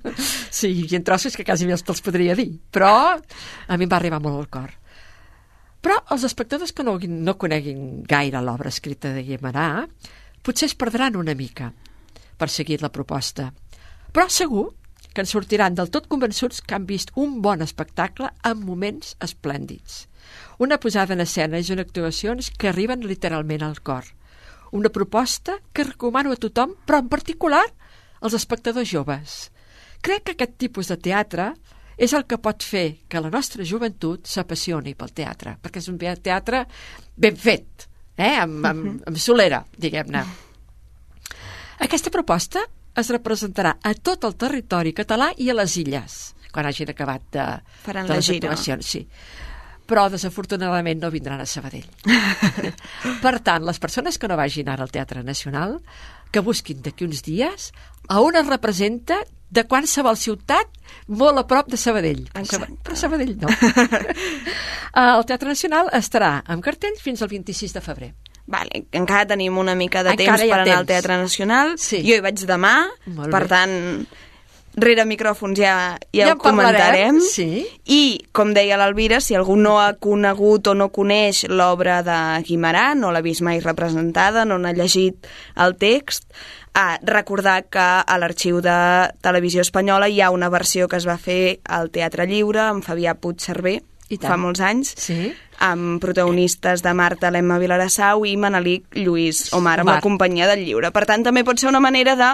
[0.58, 2.48] sí, hi ha trossos que quasi els te'ls podria dir.
[2.74, 4.72] Però a mi em va arribar molt al cor.
[5.82, 9.84] Però els espectadors que no, no coneguin gaire l'obra escrita de Guimarà
[10.42, 11.72] potser es perdran una mica
[12.38, 13.48] per seguir la proposta.
[14.14, 14.68] Però segur
[15.12, 20.06] que en sortiran del tot convençuts que han vist un bon espectacle amb moments esplèndids.
[20.58, 24.04] Una posada en escena i unes actuacions que arriben literalment al cor.
[24.72, 27.64] Una proposta que recomano a tothom, però en particular
[28.20, 29.50] als espectadors joves.
[30.02, 31.52] Crec que aquest tipus de teatre
[31.96, 35.98] és el que pot fer que la nostra joventut s'apassioni pel teatre, perquè és un
[36.00, 36.64] teatre
[37.14, 37.86] ben fet,
[38.16, 38.36] eh?
[38.40, 40.24] amb, amb, amb solera, diguem-ne.
[41.82, 42.64] Aquesta proposta
[42.96, 46.20] es representarà a tot el territori català i a les illes,
[46.52, 47.46] quan hagin acabat de,
[47.84, 48.50] Faran de la les gira.
[48.50, 48.86] actuacions.
[48.86, 49.06] Sí.
[49.88, 51.88] Però, desafortunadament, no vindran a Sabadell.
[53.24, 55.80] per tant, les persones que no vagin ara al Teatre Nacional,
[56.32, 57.72] que busquin d'aquí uns dies
[58.08, 59.18] a on es representa
[59.52, 60.70] de qualsevol ciutat
[61.12, 62.24] molt a prop de Sabadell.
[62.40, 62.78] Exacte.
[62.86, 63.50] Però Sabadell no.
[65.02, 68.12] el Teatre Nacional estarà amb cartell fins al 26 de febrer.
[68.46, 70.88] Vale, encara tenim una mica de Encara temps per anar al temps.
[70.88, 71.76] Teatre Nacional.
[71.78, 72.02] Sí.
[72.02, 72.74] Jo hi vaig demà,
[73.06, 73.48] Molt per bé.
[73.48, 74.06] tant,
[74.74, 77.20] rere micròfons ja, ja, Ja ho comentarem.
[77.20, 77.66] sí.
[77.86, 82.16] I, com deia l'Alvira, si algú no ha conegut o no coneix l'obra de
[82.48, 85.26] Guimarà, no l'ha vist mai representada, no n'ha llegit
[85.56, 86.24] el text,
[86.74, 91.18] a recordar que a l'arxiu de Televisió Espanyola hi ha una versió que es va
[91.20, 93.82] fer al Teatre Lliure amb Fabià Puigcerver
[94.20, 95.32] fa molts anys Sí.
[95.62, 100.00] Amb protagonistes de Marta Lemma Vilarassau i Manelic Lluís Omar, amb Omar.
[100.00, 100.90] la companyia del lliure.
[100.90, 102.32] Per tant, també pot ser una manera de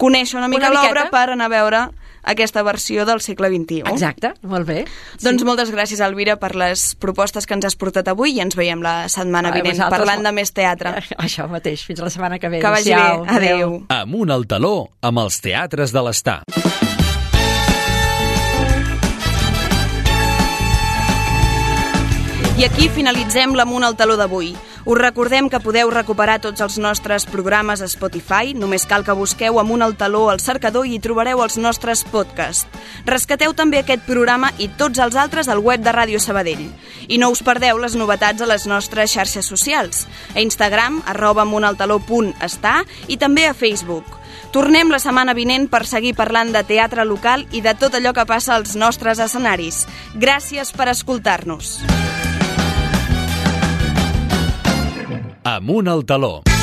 [0.00, 1.82] conèixer una mica l'obra per anar a veure
[2.24, 3.82] aquesta versió del segle XXI.
[3.92, 4.86] Exacte, molt bé.
[5.20, 8.80] Doncs moltes gràcies, Elvira, per les propostes que ens has portat avui i ens veiem
[8.82, 10.94] la setmana A vinent vosaltres- parlant de més teatre.
[11.18, 12.60] Això mateix, fins la setmana que ve.
[12.64, 13.24] Que vagi Adéu-siau.
[13.28, 13.36] bé.
[13.36, 13.78] Adéu.
[14.00, 16.40] Amunt al taló amb els teatres de l'estar.
[22.54, 24.52] I aquí finalitzem l'Amunt al Taló d'avui.
[24.86, 28.52] Us recordem que podeu recuperar tots els nostres programes a Spotify.
[28.54, 32.68] Només cal que busqueu Amunt al Taló al cercador i hi trobareu els nostres podcasts.
[33.10, 36.68] Rescateu també aquest programa i tots els altres al web de Ràdio Sabadell.
[37.08, 40.06] I no us perdeu les novetats a les nostres xarxes socials.
[40.36, 42.76] A Instagram, arroba amuntaltaló.està
[43.08, 44.06] i també a Facebook.
[44.54, 48.30] Tornem la setmana vinent per seguir parlant de teatre local i de tot allò que
[48.30, 49.88] passa als nostres escenaris.
[50.14, 51.80] Gràcies per escoltar-nos.
[55.46, 56.53] Amunt al taló.